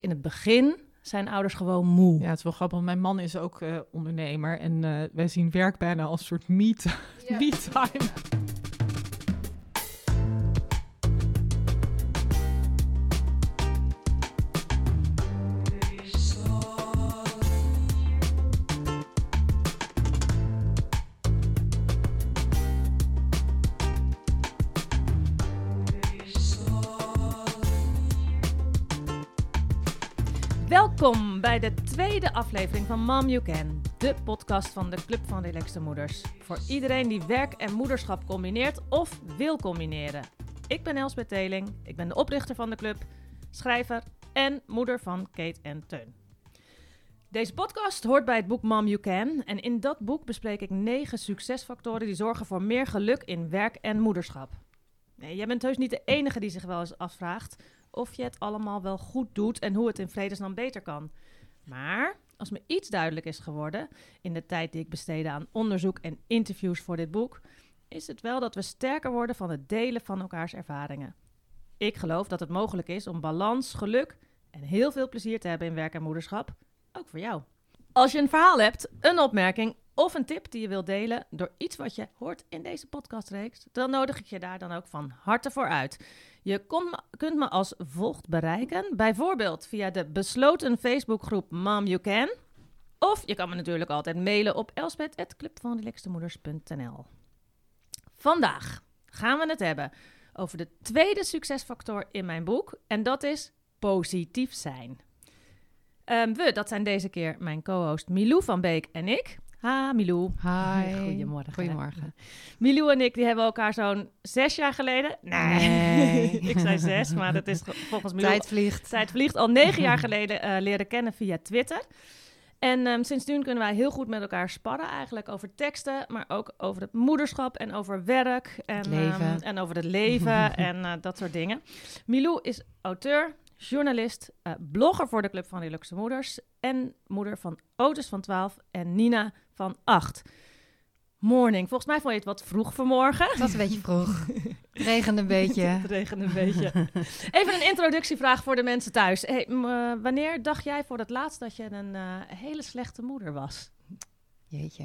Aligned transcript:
In 0.00 0.10
het 0.10 0.22
begin 0.22 0.80
zijn 1.00 1.28
ouders 1.28 1.54
gewoon 1.54 1.86
moe. 1.86 2.20
Ja, 2.20 2.28
het 2.28 2.38
is 2.38 2.42
wel 2.42 2.52
grappig. 2.52 2.76
want 2.76 2.84
Mijn 2.84 3.00
man 3.00 3.20
is 3.20 3.36
ook 3.36 3.60
eh, 3.60 3.78
ondernemer 3.92 4.58
en 4.58 4.84
eh, 4.84 5.08
wij 5.12 5.28
zien 5.28 5.50
werk 5.50 5.78
bijna 5.78 6.04
als 6.04 6.20
een 6.20 6.26
soort 6.26 6.48
meet, 6.48 6.84
me-time. 7.28 8.37
Bij 31.60 31.74
de 31.74 31.82
tweede 31.82 32.32
aflevering 32.32 32.86
van 32.86 33.00
Mom 33.00 33.28
You 33.28 33.42
Can, 33.42 33.82
de 33.96 34.14
podcast 34.24 34.68
van 34.68 34.90
de 34.90 34.96
Club 35.06 35.20
van 35.26 35.42
Relaxte 35.42 35.80
Moeders. 35.80 36.22
Voor 36.38 36.58
iedereen 36.68 37.08
die 37.08 37.22
werk 37.26 37.52
en 37.52 37.72
moederschap 37.72 38.26
combineert 38.26 38.80
of 38.88 39.20
wil 39.36 39.56
combineren. 39.56 40.22
Ik 40.66 40.82
ben 40.82 40.96
Elsbeth 40.96 41.28
Teling, 41.28 41.68
ik 41.82 41.96
ben 41.96 42.08
de 42.08 42.14
oprichter 42.14 42.54
van 42.54 42.70
de 42.70 42.76
club, 42.76 42.96
schrijver 43.50 44.02
en 44.32 44.62
moeder 44.66 45.00
van 45.00 45.28
Kate 45.30 45.60
en 45.62 45.86
Teun. 45.86 46.14
Deze 47.28 47.54
podcast 47.54 48.04
hoort 48.04 48.24
bij 48.24 48.36
het 48.36 48.46
boek 48.46 48.62
Mom 48.62 48.86
You 48.86 49.00
Can 49.00 49.42
en 49.44 49.60
in 49.60 49.80
dat 49.80 49.98
boek 49.98 50.24
bespreek 50.24 50.60
ik 50.60 50.70
negen 50.70 51.18
succesfactoren 51.18 52.06
die 52.06 52.14
zorgen 52.14 52.46
voor 52.46 52.62
meer 52.62 52.86
geluk 52.86 53.22
in 53.22 53.50
werk 53.50 53.76
en 53.76 54.00
moederschap. 54.00 54.50
Nee, 55.14 55.36
jij 55.36 55.46
bent 55.46 55.62
heus 55.62 55.76
niet 55.76 55.90
de 55.90 56.02
enige 56.04 56.40
die 56.40 56.50
zich 56.50 56.64
wel 56.64 56.80
eens 56.80 56.98
afvraagt 56.98 57.62
of 57.90 58.14
je 58.14 58.22
het 58.22 58.38
allemaal 58.38 58.82
wel 58.82 58.98
goed 58.98 59.34
doet 59.34 59.58
en 59.58 59.74
hoe 59.74 59.86
het 59.86 59.98
in 59.98 60.08
vredesnaam 60.08 60.54
beter 60.54 60.80
kan. 60.80 61.10
Maar 61.68 62.16
als 62.36 62.50
me 62.50 62.62
iets 62.66 62.88
duidelijk 62.88 63.26
is 63.26 63.38
geworden 63.38 63.88
in 64.20 64.34
de 64.34 64.46
tijd 64.46 64.72
die 64.72 64.80
ik 64.80 64.88
besteedde 64.88 65.30
aan 65.30 65.46
onderzoek 65.52 65.98
en 65.98 66.18
interviews 66.26 66.80
voor 66.80 66.96
dit 66.96 67.10
boek, 67.10 67.40
is 67.88 68.06
het 68.06 68.20
wel 68.20 68.40
dat 68.40 68.54
we 68.54 68.62
sterker 68.62 69.10
worden 69.10 69.36
van 69.36 69.50
het 69.50 69.68
delen 69.68 70.00
van 70.00 70.20
elkaars 70.20 70.54
ervaringen. 70.54 71.14
Ik 71.76 71.96
geloof 71.96 72.28
dat 72.28 72.40
het 72.40 72.48
mogelijk 72.48 72.88
is 72.88 73.06
om 73.06 73.20
balans, 73.20 73.74
geluk 73.74 74.16
en 74.50 74.60
heel 74.60 74.92
veel 74.92 75.08
plezier 75.08 75.40
te 75.40 75.48
hebben 75.48 75.68
in 75.68 75.74
werk 75.74 75.94
en 75.94 76.02
moederschap, 76.02 76.54
ook 76.92 77.08
voor 77.08 77.18
jou. 77.18 77.42
Als 77.92 78.12
je 78.12 78.18
een 78.18 78.28
verhaal 78.28 78.60
hebt, 78.60 78.88
een 79.00 79.18
opmerking 79.18 79.76
of 79.98 80.14
een 80.14 80.24
tip 80.24 80.50
die 80.50 80.60
je 80.60 80.68
wilt 80.68 80.86
delen 80.86 81.26
door 81.30 81.50
iets 81.56 81.76
wat 81.76 81.94
je 81.94 82.08
hoort 82.14 82.44
in 82.48 82.62
deze 82.62 82.86
podcastreeks, 82.86 83.66
dan 83.72 83.90
nodig 83.90 84.18
ik 84.18 84.26
je 84.26 84.38
daar 84.38 84.58
dan 84.58 84.72
ook 84.72 84.86
van 84.86 85.12
harte 85.20 85.50
voor 85.50 85.68
uit. 85.68 86.06
Je 86.42 86.66
kunt 87.16 87.36
me 87.36 87.48
als 87.48 87.74
volgt 87.78 88.28
bereiken, 88.28 88.96
bijvoorbeeld 88.96 89.66
via 89.66 89.90
de 89.90 90.06
besloten 90.06 90.78
Facebookgroep 90.78 91.50
Mom 91.50 91.86
You 91.86 92.00
Can. 92.00 92.30
Of 92.98 93.22
je 93.26 93.34
kan 93.34 93.48
me 93.48 93.54
natuurlijk 93.54 93.90
altijd 93.90 94.16
mailen 94.16 94.54
op 94.54 94.70
elspet.clubvanrelaxtemoeders.nl 94.74 97.04
Vandaag 98.16 98.82
gaan 99.06 99.38
we 99.38 99.46
het 99.46 99.60
hebben 99.60 99.92
over 100.32 100.58
de 100.58 100.68
tweede 100.82 101.24
succesfactor 101.24 102.04
in 102.10 102.24
mijn 102.24 102.44
boek 102.44 102.78
en 102.86 103.02
dat 103.02 103.22
is 103.22 103.52
positief 103.78 104.54
zijn. 104.54 104.98
Ehm, 106.04 106.32
we, 106.32 106.52
dat 106.52 106.68
zijn 106.68 106.82
deze 106.82 107.08
keer 107.08 107.36
mijn 107.38 107.62
co-host 107.62 108.08
Milou 108.08 108.44
van 108.44 108.60
Beek 108.60 108.88
en 108.92 109.08
ik. 109.08 109.38
Ha, 109.58 109.92
Milou. 109.92 110.30
Hi. 110.42 110.92
Goedemorgen. 111.04 111.52
Goedemorgen. 111.52 112.14
Milou 112.58 112.92
en 112.92 113.00
ik 113.00 113.14
die 113.14 113.24
hebben 113.24 113.44
elkaar 113.44 113.74
zo'n 113.74 114.08
zes 114.22 114.56
jaar 114.56 114.72
geleden. 114.72 115.16
Nee. 115.22 116.30
ik 116.50 116.58
zei 116.58 116.78
zes, 116.78 117.14
maar 117.14 117.32
dat 117.32 117.46
is 117.48 117.60
ge- 117.62 117.72
volgens 117.88 118.12
Milou. 118.12 118.30
Tijd 118.32 118.46
vliegt. 118.46 118.88
Tijd 118.88 119.10
vliegt 119.10 119.36
al 119.36 119.48
negen 119.48 119.82
jaar 119.82 119.98
geleden 120.08 120.42
eh, 120.42 120.60
leren 120.60 120.86
kennen 120.86 121.12
via 121.12 121.38
Twitter. 121.42 121.82
En 122.58 122.86
ehm, 122.86 123.02
sindsdien 123.02 123.42
kunnen 123.42 123.62
wij 123.62 123.74
heel 123.74 123.90
goed 123.90 124.08
met 124.08 124.20
elkaar 124.20 124.50
sparren, 124.50 124.88
eigenlijk 124.88 125.28
over 125.28 125.54
teksten, 125.54 126.04
maar 126.08 126.24
ook 126.28 126.52
over 126.56 126.82
het 126.82 126.92
moederschap 126.92 127.56
en 127.56 127.74
over 127.74 128.04
werk 128.04 128.58
en, 128.66 128.88
leven. 128.88 129.20
ehm, 129.20 129.38
en 129.40 129.58
over 129.58 129.74
het 129.76 129.84
leven 129.84 130.54
en 130.54 130.84
eh, 130.84 130.92
dat 131.00 131.18
soort 131.18 131.32
dingen. 131.32 131.62
Milou 132.06 132.38
is 132.42 132.62
auteur, 132.80 133.34
journalist, 133.56 134.30
eh, 134.42 134.52
blogger 134.72 135.08
voor 135.08 135.22
de 135.22 135.30
Club 135.30 135.46
van 135.46 135.60
Relaxte 135.60 135.94
Moeders 135.94 136.40
en 136.60 136.94
moeder 137.06 137.38
van 137.38 137.58
Otis 137.76 138.08
van 138.08 138.20
12 138.20 138.56
en 138.70 138.94
Nina 138.94 139.32
van 139.58 139.76
8. 139.84 140.22
Morning. 141.18 141.68
Volgens 141.68 141.88
mij 141.88 142.00
vond 142.00 142.12
je 142.12 142.18
het 142.18 142.28
wat 142.28 142.42
vroeg 142.44 142.74
vanmorgen. 142.74 143.26
Het 143.26 143.38
was 143.38 143.52
een 143.52 143.58
beetje 143.58 143.80
vroeg. 143.80 144.26
Het 144.72 144.82
regende 144.82 145.20
een 145.20 145.26
beetje. 145.26 145.62
Het 145.82 145.90
regent 145.90 146.22
een 146.22 146.32
beetje. 146.32 146.72
Even 147.30 147.54
een 147.54 147.66
introductievraag 147.68 148.42
voor 148.42 148.56
de 148.56 148.62
mensen 148.62 148.92
thuis. 148.92 149.22
Hey, 149.22 149.46
eh, 149.46 149.92
wanneer 150.02 150.42
dacht 150.42 150.64
jij 150.64 150.84
voor 150.84 150.98
het 150.98 151.10
laatst 151.10 151.40
dat 151.40 151.56
je 151.56 151.72
een 151.72 151.94
eh, 151.94 152.02
hele 152.26 152.62
slechte 152.62 153.02
moeder 153.02 153.32
was? 153.32 153.70
Jeetje. 154.46 154.84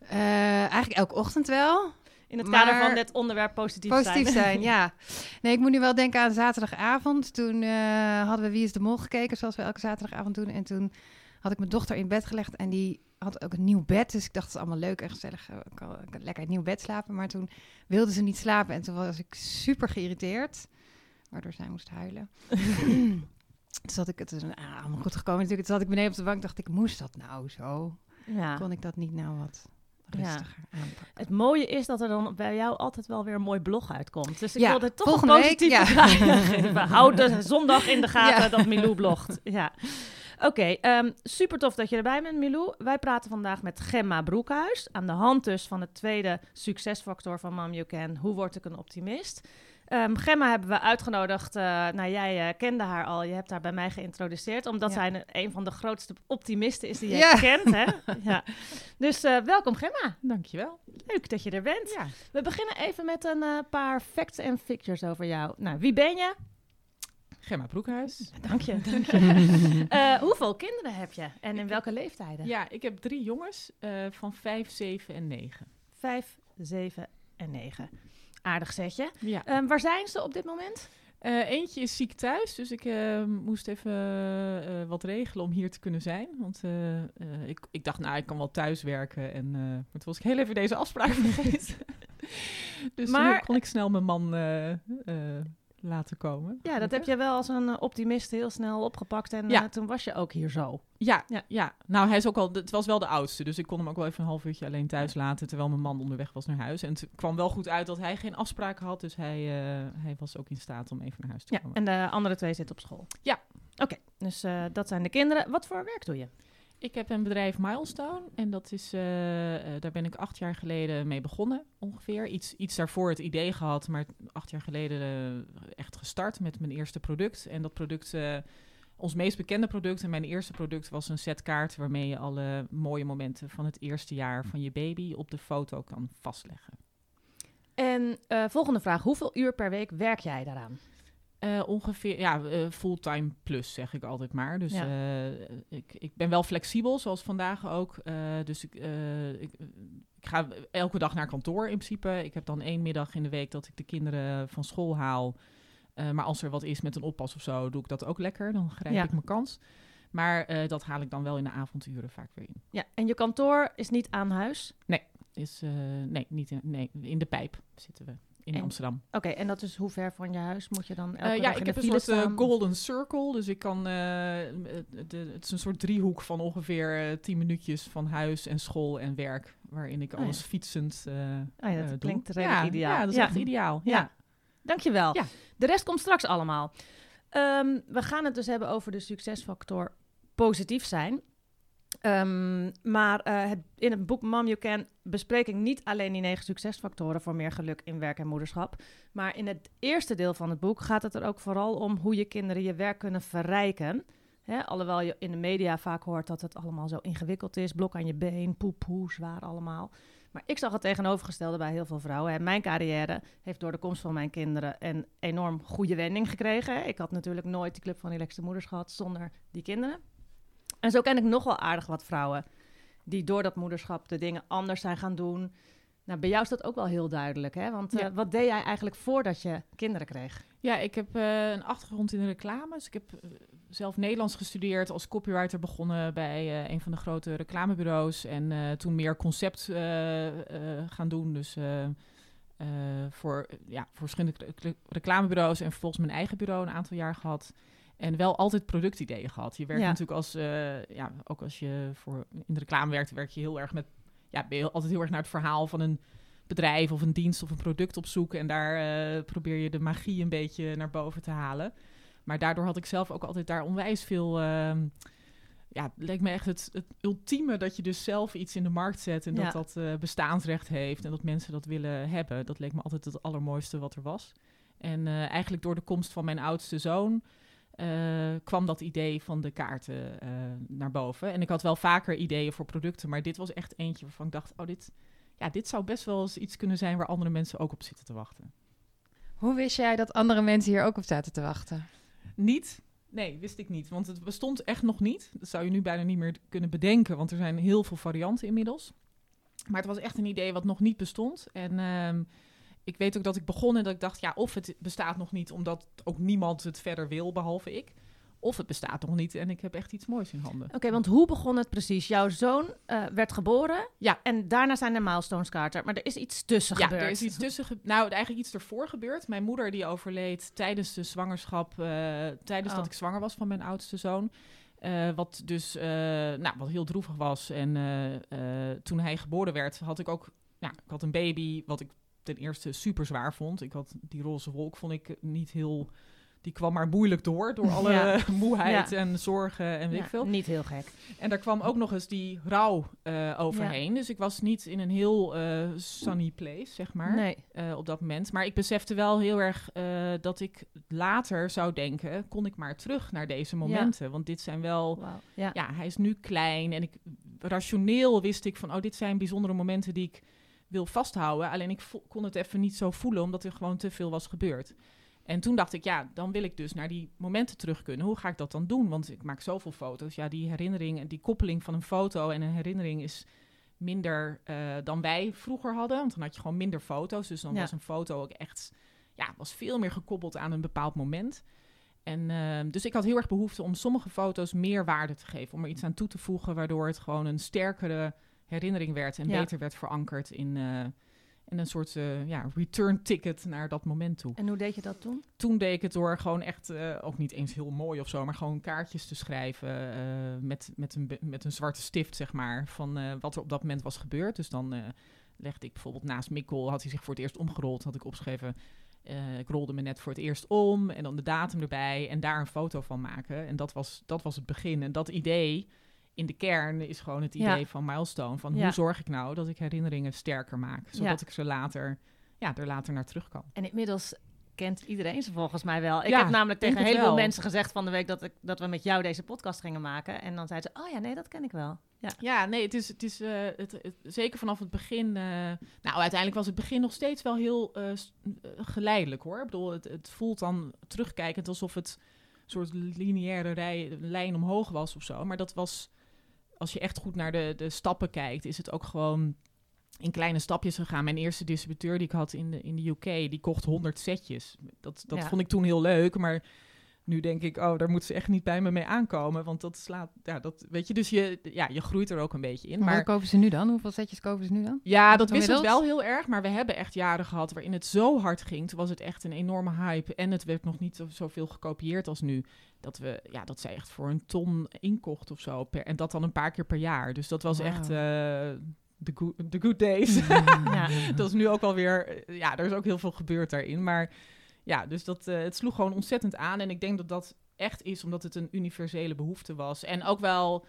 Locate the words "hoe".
48.16-48.34, 169.76-169.90, 201.96-202.16, 208.84-209.12, 289.36-289.54, 311.06-311.26, 368.06-368.16, 394.48-394.56, 418.62-418.70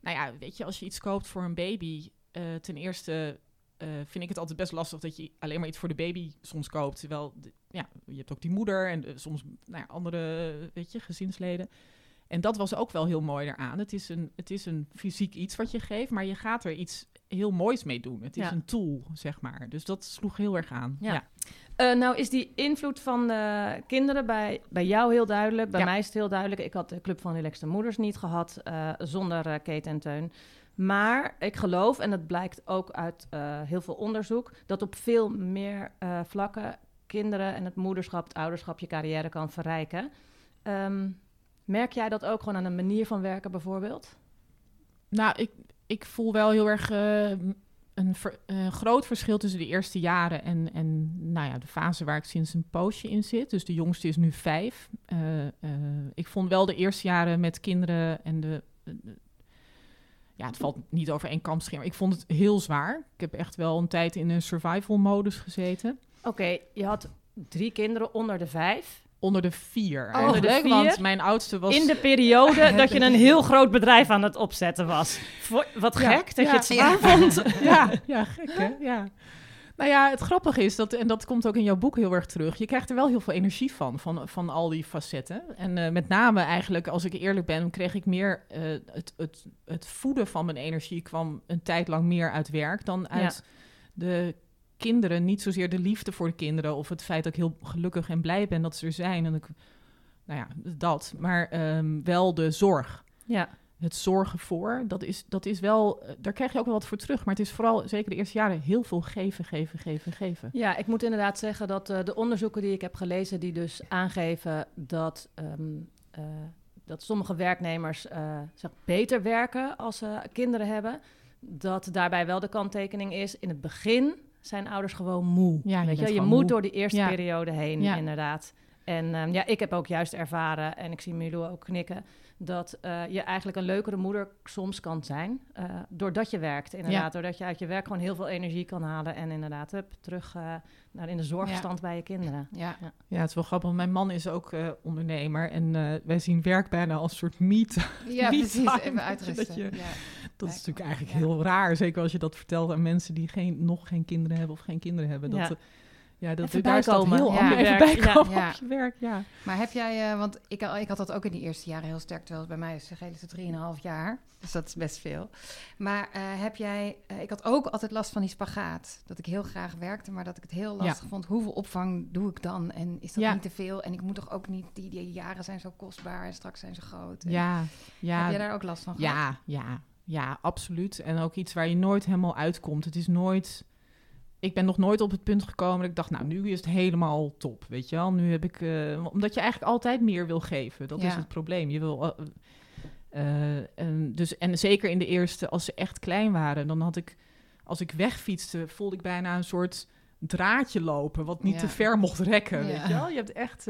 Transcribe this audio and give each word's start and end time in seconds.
nou 0.00 0.16
ja, 0.16 0.38
weet 0.38 0.56
je, 0.56 0.64
als 0.64 0.78
je 0.78 0.86
iets 0.86 0.98
koopt 0.98 1.26
voor 1.26 1.42
een 1.42 1.54
baby, 1.54 2.08
eh, 2.30 2.54
ten 2.54 2.76
eerste 2.76 3.40
eh, 3.76 3.88
vind 4.04 4.22
ik 4.24 4.28
het 4.28 4.38
altijd 4.38 4.58
best 4.58 4.72
lastig 4.72 4.98
dat 4.98 5.16
je 5.16 5.30
alleen 5.38 5.58
maar 5.58 5.68
iets 5.68 5.78
voor 5.78 5.88
de 5.88 5.94
baby 5.94 6.32
soms 6.40 6.68
koopt. 6.68 7.00
Terwijl, 7.00 7.34
ja, 7.68 7.88
je 8.04 8.16
hebt 8.16 8.32
ook 8.32 8.40
die 8.40 8.50
moeder 8.50 8.90
en 8.90 9.20
soms 9.20 9.42
nou 9.64 9.82
ja, 9.82 9.84
andere, 9.88 10.70
weet 10.74 10.92
je, 10.92 11.00
gezinsleden. 11.00 11.68
En 12.26 12.40
dat 12.40 12.56
was 12.56 12.74
ook 12.74 12.90
wel 12.90 13.06
heel 13.06 13.20
mooi 13.20 13.48
eraan. 13.48 13.78
Het 13.78 13.92
is, 13.92 14.08
een, 14.08 14.32
het 14.36 14.50
is 14.50 14.66
een 14.66 14.88
fysiek 14.94 15.34
iets 15.34 15.56
wat 15.56 15.70
je 15.70 15.80
geeft, 15.80 16.10
maar 16.10 16.24
je 16.24 16.34
gaat 16.34 16.64
er 16.64 16.72
iets 16.72 17.06
heel 17.34 17.50
moois 17.50 17.84
mee 17.84 18.00
doen. 18.00 18.22
Het 18.22 18.36
is 18.36 18.42
Ja. 18.44 18.52
een 18.52 18.64
tool, 18.64 19.02
zeg 19.12 19.40
maar. 19.40 19.66
Dus 19.68 19.84
dat 19.84 20.04
sloeg 20.04 20.36
heel 20.36 20.56
erg 20.56 20.72
aan. 20.72 20.96
Ja. 21.00 21.12
Ja. 21.12 21.22
Eh, 21.76 21.98
nou 21.98 22.16
is 22.16 22.30
die 22.30 22.52
invloed 22.54 23.00
van 23.00 23.26
de 23.26 23.82
kinderen 23.86 24.26
bij, 24.26 24.60
bij 24.70 24.86
jou 24.86 25.12
heel 25.12 25.26
duidelijk. 25.26 25.70
Bij 25.70 25.80
Ja. 25.80 25.86
mij 25.86 25.98
is 25.98 26.04
het 26.04 26.14
heel 26.14 26.28
duidelijk. 26.28 26.60
Ik 26.60 26.72
had 26.72 26.88
de 26.88 27.00
Club 27.00 27.20
van 27.20 27.32
Relaxte 27.34 27.66
Moeders 27.66 27.96
niet 27.96 28.16
gehad 28.16 28.56
eh, 28.64 28.90
zonder 28.98 29.46
eh, 29.46 29.52
Kate 29.62 29.88
en 29.88 29.98
Teun. 29.98 30.32
Maar 30.74 31.36
ik 31.38 31.56
geloof, 31.56 31.98
en 31.98 32.10
dat 32.10 32.26
blijkt 32.26 32.66
ook 32.66 32.90
uit 32.90 33.26
heel 33.66 33.80
veel 33.80 33.94
onderzoek... 33.94 34.52
dat 34.66 34.82
op 34.82 34.94
veel 34.96 35.28
meer 35.30 35.90
vlakken 36.24 36.78
kinderen 37.06 37.54
en 37.54 37.64
het 37.64 37.74
moederschap, 37.74 38.24
het 38.24 38.34
ouderschap... 38.34 38.78
je 38.80 38.86
carrière 38.86 39.28
kan 39.28 39.50
verrijken. 39.50 40.10
Ehm, 40.62 41.08
merk 41.64 41.92
jij 41.92 42.08
dat 42.08 42.24
ook 42.26 42.38
gewoon 42.42 42.56
aan 42.56 42.64
een 42.64 42.74
manier 42.74 43.06
van 43.06 43.20
werken 43.20 43.50
bijvoorbeeld? 43.50 44.16
Nou, 45.08 45.34
ik, 45.36 45.50
ik 45.86 46.04
voel 46.04 46.32
wel 46.32 46.50
heel 46.50 46.68
erg 46.68 46.90
eh, 46.90 47.30
een 47.94 48.72
groot 48.72 49.06
verschil 49.06 49.38
tussen 49.38 49.58
de 49.58 49.66
eerste 49.66 50.00
jaren 50.00 50.44
en, 50.44 50.72
en 50.72 51.12
nou 51.32 51.48
ja, 51.48 51.58
de 51.58 51.66
fase 51.66 52.04
waar 52.04 52.16
ik 52.16 52.24
sinds 52.24 52.54
een 52.54 52.66
poosje 52.70 53.10
in 53.10 53.24
zit. 53.24 53.50
Dus 53.50 53.64
de 53.64 53.74
jongste 53.74 54.08
is 54.08 54.16
nu 54.16 54.32
vijf. 54.32 54.88
Eh, 55.04 55.46
eh, 55.46 55.52
ik 56.14 56.28
vond 56.28 56.48
wel 56.48 56.66
de 56.66 56.74
eerste 56.74 57.06
jaren 57.06 57.40
met 57.40 57.60
kinderen 57.60 58.24
en 58.24 58.40
de. 58.40 58.62
ja, 60.34 60.46
het 60.46 60.56
valt 60.56 60.76
niet 60.88 61.10
over 61.10 61.28
één 61.28 61.40
kam 61.40 61.58
te 61.58 61.64
scheren, 61.64 61.80
maar 61.80 61.92
Ik 61.92 61.98
vond 61.98 62.12
het 62.12 62.24
heel 62.26 62.60
zwaar. 62.60 62.98
Ik 63.14 63.20
heb 63.20 63.32
echt 63.32 63.56
wel 63.56 63.78
een 63.78 63.88
tijd 63.88 64.16
in 64.16 64.30
een 64.30 64.42
survival 64.42 64.96
modus 64.96 65.36
gezeten. 65.36 65.98
Oké, 66.22 66.58
je 66.74 66.84
had 66.84 67.08
drie 67.48 67.70
kinderen 67.70 68.14
onder 68.14 68.38
de 68.38 68.46
vijf. 68.46 69.03
Onder 69.24 69.42
de 69.42 69.50
vier. 69.50 70.10
onder 70.14 70.40
de 70.40 70.46
eigenlijk, 70.48 70.74
vier? 70.74 70.84
Want 70.84 71.00
mijn 71.00 71.20
oudste 71.20 71.58
was. 71.58 71.76
In 71.76 71.86
de 71.86 71.96
periode 71.96 72.72
dat 72.76 72.92
je 72.92 73.00
een 73.00 73.14
heel 73.14 73.42
groot 73.42 73.70
bedrijf 73.70 74.10
aan 74.10 74.22
het 74.22 74.36
opzetten 74.36 74.86
was. 74.86 75.18
Voor- 75.40 75.66
wat 75.74 75.98
Ja, 75.98 76.16
gek 76.16 76.34
dat 76.34 76.44
ja. 76.44 76.50
je 76.50 76.56
het 76.56 76.64
zwaar 76.64 76.98
vond. 76.98 77.42
ja, 77.62 77.90
ja, 78.06 78.24
gek 78.24 78.52
hè? 78.52 78.70
Ja. 78.80 79.08
Nou 79.76 79.90
ja, 79.90 80.10
het 80.10 80.20
grappige 80.20 80.62
is, 80.62 80.76
dat, 80.76 80.92
en 80.92 81.06
dat 81.06 81.24
komt 81.24 81.46
ook 81.46 81.56
in 81.56 81.62
jouw 81.62 81.76
boek 81.76 81.96
heel 81.96 82.12
erg 82.12 82.26
terug, 82.26 82.56
je 82.56 82.66
krijgt 82.66 82.90
er 82.90 82.96
wel 82.96 83.08
heel 83.08 83.20
veel 83.20 83.32
energie 83.32 83.72
van, 83.72 83.98
van, 83.98 84.28
van 84.28 84.48
al 84.48 84.68
die 84.68 84.84
facetten. 84.84 85.42
En 85.56 85.78
eh, 85.78 85.90
met 85.90 86.08
name 86.08 86.40
eigenlijk, 86.40 86.88
als 86.88 87.04
ik 87.04 87.12
eerlijk 87.12 87.46
ben, 87.46 87.70
kreeg 87.70 87.94
ik 87.94 88.06
meer, 88.06 88.44
eh, 88.48 88.62
het, 88.92 89.14
het, 89.16 89.44
het 89.64 89.86
voeden 89.86 90.26
van 90.26 90.44
mijn 90.44 90.56
energie 90.56 91.02
kwam 91.02 91.42
een 91.46 91.62
tijd 91.62 91.88
lang 91.88 92.04
meer 92.04 92.30
uit 92.30 92.50
werk 92.50 92.84
dan 92.84 93.08
uit 93.08 93.42
de 93.92 94.34
kinderen. 94.90 95.24
Niet 95.24 95.42
zozeer 95.42 95.68
de 95.68 95.78
liefde 95.78 96.12
voor 96.12 96.26
de 96.26 96.34
kinderen 96.34 96.76
of 96.76 96.88
het 96.88 97.02
feit 97.02 97.24
dat 97.24 97.32
ik 97.32 97.38
heel 97.38 97.56
gelukkig 97.62 98.08
en 98.08 98.20
blij 98.20 98.48
ben 98.48 98.62
dat 98.62 98.76
ze 98.76 98.86
er 98.86 98.92
zijn. 98.92 99.26
En 99.26 99.34
ik, 99.34 99.46
nou 100.24 100.40
ja, 100.40 100.48
dat. 100.76 101.14
Maar 101.18 101.48
ehm, 101.48 102.02
wel 102.02 102.34
de 102.34 102.50
zorg 102.50 103.04
Ja, 103.24 103.48
het 103.78 103.94
zorgen 103.94 104.38
voor, 104.38 104.84
dat 104.86 105.02
is, 105.02 105.24
dat 105.28 105.46
is 105.46 105.60
wel, 105.60 106.02
eh, 106.02 106.14
daar 106.18 106.32
krijg 106.32 106.52
je 106.52 106.58
ook 106.58 106.64
wel 106.64 106.74
wat 106.74 106.86
voor 106.86 106.96
terug. 106.96 107.24
Maar 107.24 107.34
het 107.34 107.46
is 107.46 107.52
vooral, 107.52 107.88
zeker 107.88 108.10
de 108.10 108.16
eerste 108.16 108.38
jaren, 108.38 108.60
heel 108.60 108.82
veel 108.82 109.00
geven, 109.00 109.44
geven, 109.44 109.78
geven, 109.78 110.12
geven. 110.12 110.50
ja 110.52 110.76
ik 110.76 110.86
moet 110.86 111.02
inderdaad 111.02 111.38
zeggen 111.38 111.68
dat 111.68 111.90
eh, 111.90 112.04
de 112.04 112.14
onderzoeken 112.14 112.62
die 112.62 112.72
ik 112.72 112.80
heb 112.80 112.94
gelezen, 112.94 113.40
die 113.40 113.52
dus 113.52 113.80
aangeven 113.88 114.66
dat, 114.74 115.28
ehm, 115.34 115.76
eh, 116.10 116.24
dat 116.84 117.02
sommige 117.02 117.34
werknemers 117.34 118.08
eh, 118.08 118.40
zeg, 118.54 118.70
beter 118.84 119.22
werken 119.22 119.76
als 119.76 119.98
ze 119.98 120.22
kinderen 120.32 120.66
hebben, 120.66 121.00
dat 121.40 121.88
daarbij 121.92 122.26
wel 122.26 122.40
de 122.40 122.48
kanttekening 122.48 123.14
is, 123.14 123.38
in 123.38 123.48
het 123.48 123.60
begin 123.60 124.14
zijn 124.46 124.68
ouders 124.68 124.92
gewoon 124.92 125.24
moe. 125.26 125.60
Ja, 125.64 125.80
je 125.80 125.86
Weet 125.86 125.98
je, 125.98 126.14
je 126.14 126.20
moet 126.20 126.28
moe. 126.38 126.44
door 126.44 126.62
die 126.62 126.70
eerste 126.70 126.98
Ja. 126.98 127.08
periode 127.08 127.50
heen, 127.50 127.82
Ja. 127.82 127.96
inderdaad. 127.96 128.52
En 128.84 129.14
ehm, 129.14 129.32
ja, 129.32 129.46
ik 129.46 129.60
heb 129.60 129.72
ook 129.72 129.86
juist 129.86 130.12
ervaren, 130.12 130.76
en 130.76 130.92
ik 130.92 131.00
zie 131.00 131.14
Milou 131.14 131.50
ook 131.50 131.60
knikken, 131.60 132.04
dat 132.44 132.78
eh, 132.80 133.08
je 133.08 133.20
eigenlijk 133.22 133.56
een 133.56 133.64
leukere 133.64 133.96
moeder 133.96 134.28
soms 134.44 134.80
kan 134.80 135.02
zijn. 135.04 135.40
eh, 135.52 135.64
doordat 135.88 136.30
je 136.30 136.38
werkt, 136.38 136.74
inderdaad. 136.74 137.02
Ja. 137.02 137.08
Doordat 137.10 137.38
je 137.38 137.44
uit 137.44 137.58
je 137.58 137.66
werk 137.66 137.86
gewoon 137.86 138.02
heel 138.02 138.14
veel 138.14 138.28
energie 138.28 138.64
kan 138.64 138.82
halen. 138.82 139.14
En 139.14 139.30
inderdaad, 139.30 139.70
hup, 139.70 139.92
terug 140.00 140.34
eh, 140.34 140.54
naar 140.90 141.08
in 141.08 141.16
de 141.16 141.22
zorgstand 141.22 141.80
bij 141.80 141.96
je 141.96 142.02
kinderen. 142.02 142.48
Ja. 142.52 142.76
Ja, 143.08 143.18
het 143.20 143.28
is 143.28 143.34
wel 143.34 143.44
grappig. 143.44 143.66
want 143.68 143.80
Mijn 143.80 143.92
man 143.92 144.10
is 144.10 144.28
ook 144.28 144.52
eh, 144.52 144.68
ondernemer 144.82 145.50
en 145.50 145.76
eh, 145.76 145.92
wij 146.04 146.18
zien 146.18 146.42
werk 146.42 146.68
bijna 146.70 146.94
als 146.94 147.10
een 147.12 147.18
soort 147.18 147.38
meet. 147.38 147.88
Ja, 148.08 148.28
precies. 148.38 148.52
time, 148.64 148.80
Even 148.82 149.02
uitrusten. 149.02 149.46
dat 149.46 149.54
je- 149.56 149.62
Ja. 149.76 149.84
Dat 150.36 150.48
is 150.48 150.54
natuurlijk 150.54 150.86
eigenlijk 150.86 151.12
Ja. 151.12 151.18
heel 151.18 151.42
raar. 151.42 151.76
Zeker 151.76 152.02
als 152.02 152.12
je 152.12 152.18
dat 152.18 152.36
vertelt 152.36 152.70
aan 152.72 152.82
mensen 152.82 153.14
die 153.14 153.28
geen, 153.28 153.64
nog 153.64 153.88
geen 153.88 154.04
kinderen 154.04 154.36
hebben 154.38 154.56
of 154.56 154.62
geen 154.62 154.78
kinderen 154.78 155.10
hebben. 155.10 155.30
Dat, 155.30 155.56
Ja. 156.24 156.30
eh, 156.30 156.36
dat, 156.36 156.62
daar 156.62 156.78
is 156.78 156.84
dat 156.84 157.06
heel 157.06 157.32
Ja. 157.32 157.56
Even 157.56 157.78
Werk, 157.78 158.04
ja. 158.04 158.20
op 158.20 158.54
je 158.60 158.66
werk, 158.66 158.96
ja. 158.98 159.22
Maar 159.42 159.56
heb 159.56 159.72
jij, 159.72 160.12
eh, 160.12 160.18
want 160.18 160.38
ik, 160.48 160.62
ik 160.62 160.88
had 160.88 160.96
dat 160.96 161.12
ook 161.12 161.24
in 161.24 161.32
die 161.32 161.40
eerste 161.40 161.70
jaren 161.70 161.88
heel 161.88 161.98
sterk, 161.98 162.24
terwijl 162.24 162.40
het 162.40 162.48
bij 162.48 162.58
mij 162.58 162.74
is 162.76 162.90
geheel 162.94 163.12
is 163.12 163.76
3,5 163.76 163.82
jaar. 163.82 164.18
Dus 164.44 164.52
dat 164.52 164.68
is 164.68 164.74
best 164.74 164.98
veel. 164.98 165.30
Maar 165.76 166.08
eh, 166.12 166.22
heb 166.22 166.56
jij, 166.56 166.96
eh, 167.06 167.20
ik 167.20 167.30
had 167.30 167.44
ook 167.44 167.66
altijd 167.66 167.92
last 167.92 168.12
van 168.12 168.20
die 168.20 168.30
spagaat. 168.30 169.02
Dat 169.06 169.18
ik 169.18 169.26
heel 169.26 169.42
graag 169.42 169.74
werkte, 169.74 170.10
maar 170.10 170.24
dat 170.24 170.36
ik 170.36 170.42
het 170.42 170.52
heel 170.52 170.76
lastig 170.76 171.08
vond. 171.08 171.24
Hoeveel 171.24 171.50
opvang 171.50 172.08
doe 172.12 172.30
ik 172.30 172.42
dan? 172.42 172.70
En 172.70 172.96
is 173.00 173.12
dat 173.12 173.32
niet 173.32 173.42
te 173.42 173.50
veel? 173.50 173.82
En 173.82 173.92
ik 173.92 174.02
moet 174.02 174.14
toch 174.14 174.30
ook 174.30 174.48
niet, 174.48 174.66
die, 174.72 174.90
die 174.90 175.12
jaren 175.12 175.44
zijn 175.44 175.60
zo 175.60 175.72
kostbaar 175.76 176.24
en 176.24 176.34
straks 176.34 176.60
zijn 176.60 176.74
ze 176.74 176.80
groot. 176.80 177.24
En 177.24 177.30
Ja, 177.30 177.64
ja, 177.98 178.22
Heb 178.22 178.30
jij 178.30 178.38
daar 178.38 178.54
ook 178.54 178.62
last 178.62 178.82
van 178.82 178.96
gehad? 178.96 179.14
Ja, 179.16 179.38
ja, 179.44 179.80
ja, 180.04 180.38
absoluut. 180.40 180.98
En 180.98 181.18
ook 181.18 181.34
iets 181.34 181.52
waar 181.52 181.68
je 181.68 181.76
nooit 181.76 182.04
helemaal 182.04 182.36
uitkomt. 182.36 182.84
Het 182.84 182.96
is 182.96 183.06
nooit. 183.06 183.64
Ik 184.44 184.54
ben 184.54 184.64
nog 184.64 184.78
nooit 184.78 185.00
op 185.00 185.10
het 185.10 185.22
punt 185.22 185.42
gekomen 185.42 185.78
dat 185.80 185.88
ik 185.88 185.96
dacht, 185.96 186.10
nou, 186.10 186.24
nu 186.24 186.50
is 186.50 186.56
het 186.56 186.66
helemaal 186.68 187.36
top, 187.36 187.64
weet 187.68 187.88
je 187.88 187.96
wel. 187.96 188.12
Nu 188.12 188.30
heb 188.30 188.44
ik, 188.44 188.60
eh, 188.60 189.06
omdat 189.12 189.34
je 189.34 189.40
eigenlijk 189.40 189.70
altijd 189.72 190.00
meer 190.00 190.26
wil 190.26 190.40
geven. 190.40 190.88
Dat 190.88 191.02
is 191.02 191.14
het 191.14 191.28
probleem. 191.28 191.70
Je 191.70 191.78
wil, 191.78 192.14
eh, 192.16 193.58
eh, 193.58 193.64
en, 193.74 194.12
dus, 194.14 194.38
en 194.38 194.58
zeker 194.58 194.90
in 194.90 194.98
de 194.98 195.06
eerste, 195.06 195.48
als 195.48 195.64
ze 195.64 195.74
echt 195.74 195.98
klein 195.98 196.32
waren, 196.32 196.66
dan 196.66 196.80
had 196.80 196.96
ik, 196.96 197.16
als 197.64 197.80
ik 197.80 197.90
wegfietste, 197.90 198.68
voelde 198.68 198.96
ik 198.96 199.02
bijna 199.02 199.36
een 199.36 199.44
soort 199.44 199.86
draadje 200.18 200.80
lopen, 200.80 201.24
wat 201.24 201.42
niet 201.42 201.54
Ja. 201.54 201.60
te 201.60 201.68
ver 201.68 201.98
mocht 201.98 202.18
rekken, 202.18 202.58
Ja. 202.58 202.66
weet 202.66 202.86
je 202.88 202.94
wel. 202.94 203.08
Je 203.08 203.16
hebt 203.16 203.32
echt, 203.32 203.66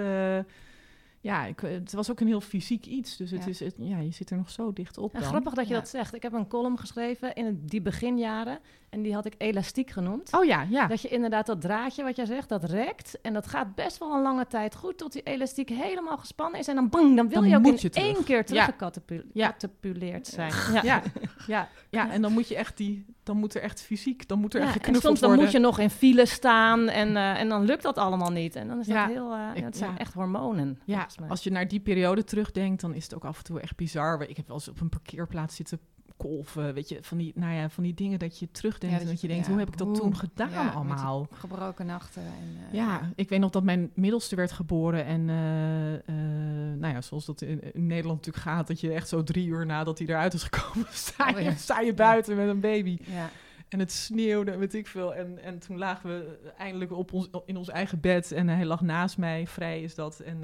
ja, 1.25 1.45
ik, 1.45 1.61
het 1.61 1.93
was 1.93 2.11
ook 2.11 2.21
een 2.21 2.26
heel 2.26 2.40
fysiek 2.40 2.87
iets, 2.87 3.16
dus 3.16 3.31
het 3.31 3.43
Ja. 3.45 3.49
is, 3.49 3.61
het, 3.61 3.75
ja, 3.78 3.99
je 3.99 4.11
zit 4.11 4.31
er 4.31 4.37
nog 4.37 4.50
zo 4.50 4.73
dicht 4.73 4.99
op 4.99 5.12
Ja, 5.12 5.19
dan. 5.19 5.28
grappig 5.28 5.52
dat 5.54 5.66
je 5.69 5.73
Ja. 5.75 5.78
dat 5.81 5.88
zegt. 5.88 6.14
Ik 6.14 6.23
heb 6.23 6.33
een 6.33 6.49
column 6.49 6.78
geschreven 6.78 7.35
in 7.35 7.45
het- 7.47 7.71
die 7.71 7.83
beginjaren. 7.83 8.59
En 8.90 9.02
die 9.02 9.14
had 9.14 9.25
ik 9.25 9.35
elastiek 9.38 9.90
genoemd. 9.90 10.33
Oh 10.33 10.45
ja, 10.45 10.66
ja. 10.71 10.87
Dat 10.87 11.00
je 11.02 11.09
inderdaad 11.09 11.47
dat 11.47 11.61
draadje 11.61 12.02
wat 12.02 12.16
jij 12.16 12.26
zegt, 12.26 12.49
dat 12.49 12.64
rekt. 12.64 13.21
En 13.21 13.33
dat 13.33 13.47
gaat 13.47 13.75
best 13.75 13.99
wel 13.99 14.14
een 14.14 14.23
lange 14.23 14.47
tijd 14.47 14.75
goed 14.75 14.99
tot 14.99 15.12
die 15.12 15.23
elastiek 15.23 15.69
helemaal 15.69 16.19
gespannen 16.19 16.61
is. 16.61 16.69
En 16.69 16.75
dan 16.75 16.88
bang, 16.88 17.16
dan 17.16 17.28
wil 17.28 17.40
Dan 17.40 17.50
je 17.50 17.57
ook 17.57 17.64
in 17.66 17.73
je 17.78 17.90
terug. 17.90 18.07
één 18.16 18.25
keer 18.25 18.45
teruggecatapuleerd 18.45 20.35
Ja. 20.37 20.50
zijn. 20.50 20.83
Ja, 20.85 21.02
ja, 21.47 21.69
ja, 21.90 22.11
en 22.11 22.23
dan 22.23 22.33
moet 22.33 22.49
je 22.49 22.57
echt 22.57 22.76
die, 22.76 23.04
dan 23.25 23.37
moet 23.37 23.54
er 23.54 23.62
echt 23.62 23.83
fysiek, 23.83 24.28
dan 24.28 24.38
moet 24.38 24.54
er 24.54 24.61
Ja, 24.61 24.66
echt 24.66 24.75
en 24.75 24.81
geknuffeld 24.81 25.07
soms 25.19 25.21
dan 25.21 25.28
worden. 25.28 25.45
moet 25.47 25.54
je 25.62 25.66
nog 25.66 25.78
in 25.78 25.90
file 25.90 26.26
staan 26.26 26.88
en, 26.88 27.16
eh, 27.16 27.40
en 27.40 27.49
dan 27.49 27.64
lukt 27.64 27.83
dat 27.83 27.99
allemaal 27.99 28.31
niet. 28.31 28.57
En 28.57 28.69
dan 28.69 28.78
is 28.81 28.87
Ja, 28.87 29.04
dat 29.07 29.14
heel, 29.14 29.33
eh, 29.33 29.49
ik- 29.54 29.62
dat 29.62 29.76
zijn 29.76 29.99
echt 29.99 30.14
hormonen. 30.14 30.78
Ja, 30.85 31.07
als 31.28 31.43
je 31.45 31.50
naar 31.50 31.69
die 31.69 31.81
periode 31.81 32.25
terugdenkt, 32.25 32.81
dan 32.81 32.95
is 32.95 33.02
het 33.04 33.14
ook 33.14 33.25
af 33.25 33.38
en 33.38 33.45
toe 33.45 33.61
echt 33.61 33.76
bizar. 33.76 34.23
Ik 34.28 34.37
heb 34.37 34.47
wel 34.47 34.57
eens 34.57 34.69
op 34.69 34.81
een 34.81 34.88
parkeerplaats 34.88 35.57
zitten 35.57 35.78
kolven, 36.16 36.75
weet 36.75 36.88
je, 36.88 36.99
van 37.00 37.18
die, 37.18 37.33
nou 37.35 37.54
ja, 37.54 37.71
van 37.71 37.83
die 37.83 37.94
dingen 37.94 38.18
dat 38.18 38.38
je 38.38 38.50
terugdenkt 38.50 38.94
Ja, 38.97 39.00
en 39.02 39.06
dat 39.09 39.21
je 39.21 39.26
je- 39.26 39.33
denkt, 39.33 39.47
ja, 39.47 39.52
hoe 39.52 39.61
heb 39.62 39.73
ik 39.73 39.78
dat 39.78 39.87
hoe- 39.87 39.97
toen 39.97 40.16
gedaan 40.16 40.50
ja, 40.50 40.68
allemaal? 40.68 41.28
Gebroken 41.33 41.87
nachten. 41.87 42.23
En, 42.23 42.56
eh, 42.68 42.75
Ja, 42.75 43.11
ik 43.14 43.28
weet 43.28 43.40
nog 43.40 43.50
dat 43.50 43.62
mijn 43.62 43.90
middelste 43.94 44.37
werd 44.37 44.52
geboren. 44.52 45.04
En 45.04 45.28
eh, 45.28 45.94
eh, 45.94 46.78
nou 46.78 46.94
ja, 46.94 47.00
zoals 47.00 47.25
dat 47.25 47.42
in, 47.42 47.75
in 47.75 47.87
Nederland 47.87 48.16
natuurlijk 48.26 48.44
gaat, 48.44 48.66
dat 48.66 48.80
je 48.80 48.92
echt 48.92 49.09
zo 49.09 49.23
drie 49.23 49.47
uur 49.47 49.66
nadat 49.66 49.99
hij 49.99 50.06
eruit 50.09 50.35
is 50.35 50.42
gekomen, 50.50 50.87
sta 51.09 51.28
je, 51.38 51.49
Oh 51.49 51.56
sta 51.56 51.80
je 51.80 51.94
buiten 51.94 52.37
met 52.37 52.49
een 52.49 52.61
baby. 52.61 52.99
ja. 53.04 53.30
En 53.68 53.78
het 53.80 53.92
sneeuwde, 53.92 54.50
en 54.50 54.59
weet 54.59 54.75
ik 54.75 54.87
veel. 54.87 55.14
En, 55.14 55.42
en 55.42 55.59
toen 55.59 55.78
lagen 55.78 56.09
we 56.11 56.38
eindelijk 56.59 56.92
op 56.92 57.12
ons, 57.12 57.28
in 57.47 57.56
ons 57.56 57.68
eigen 57.68 58.00
bed. 58.00 58.33
En 58.33 58.49
hij 58.49 58.64
lag 58.64 58.80
naast 58.80 59.18
mij, 59.18 59.47
vrij 59.47 59.83
is 59.83 59.94
dat. 59.94 60.21
En, 60.21 60.38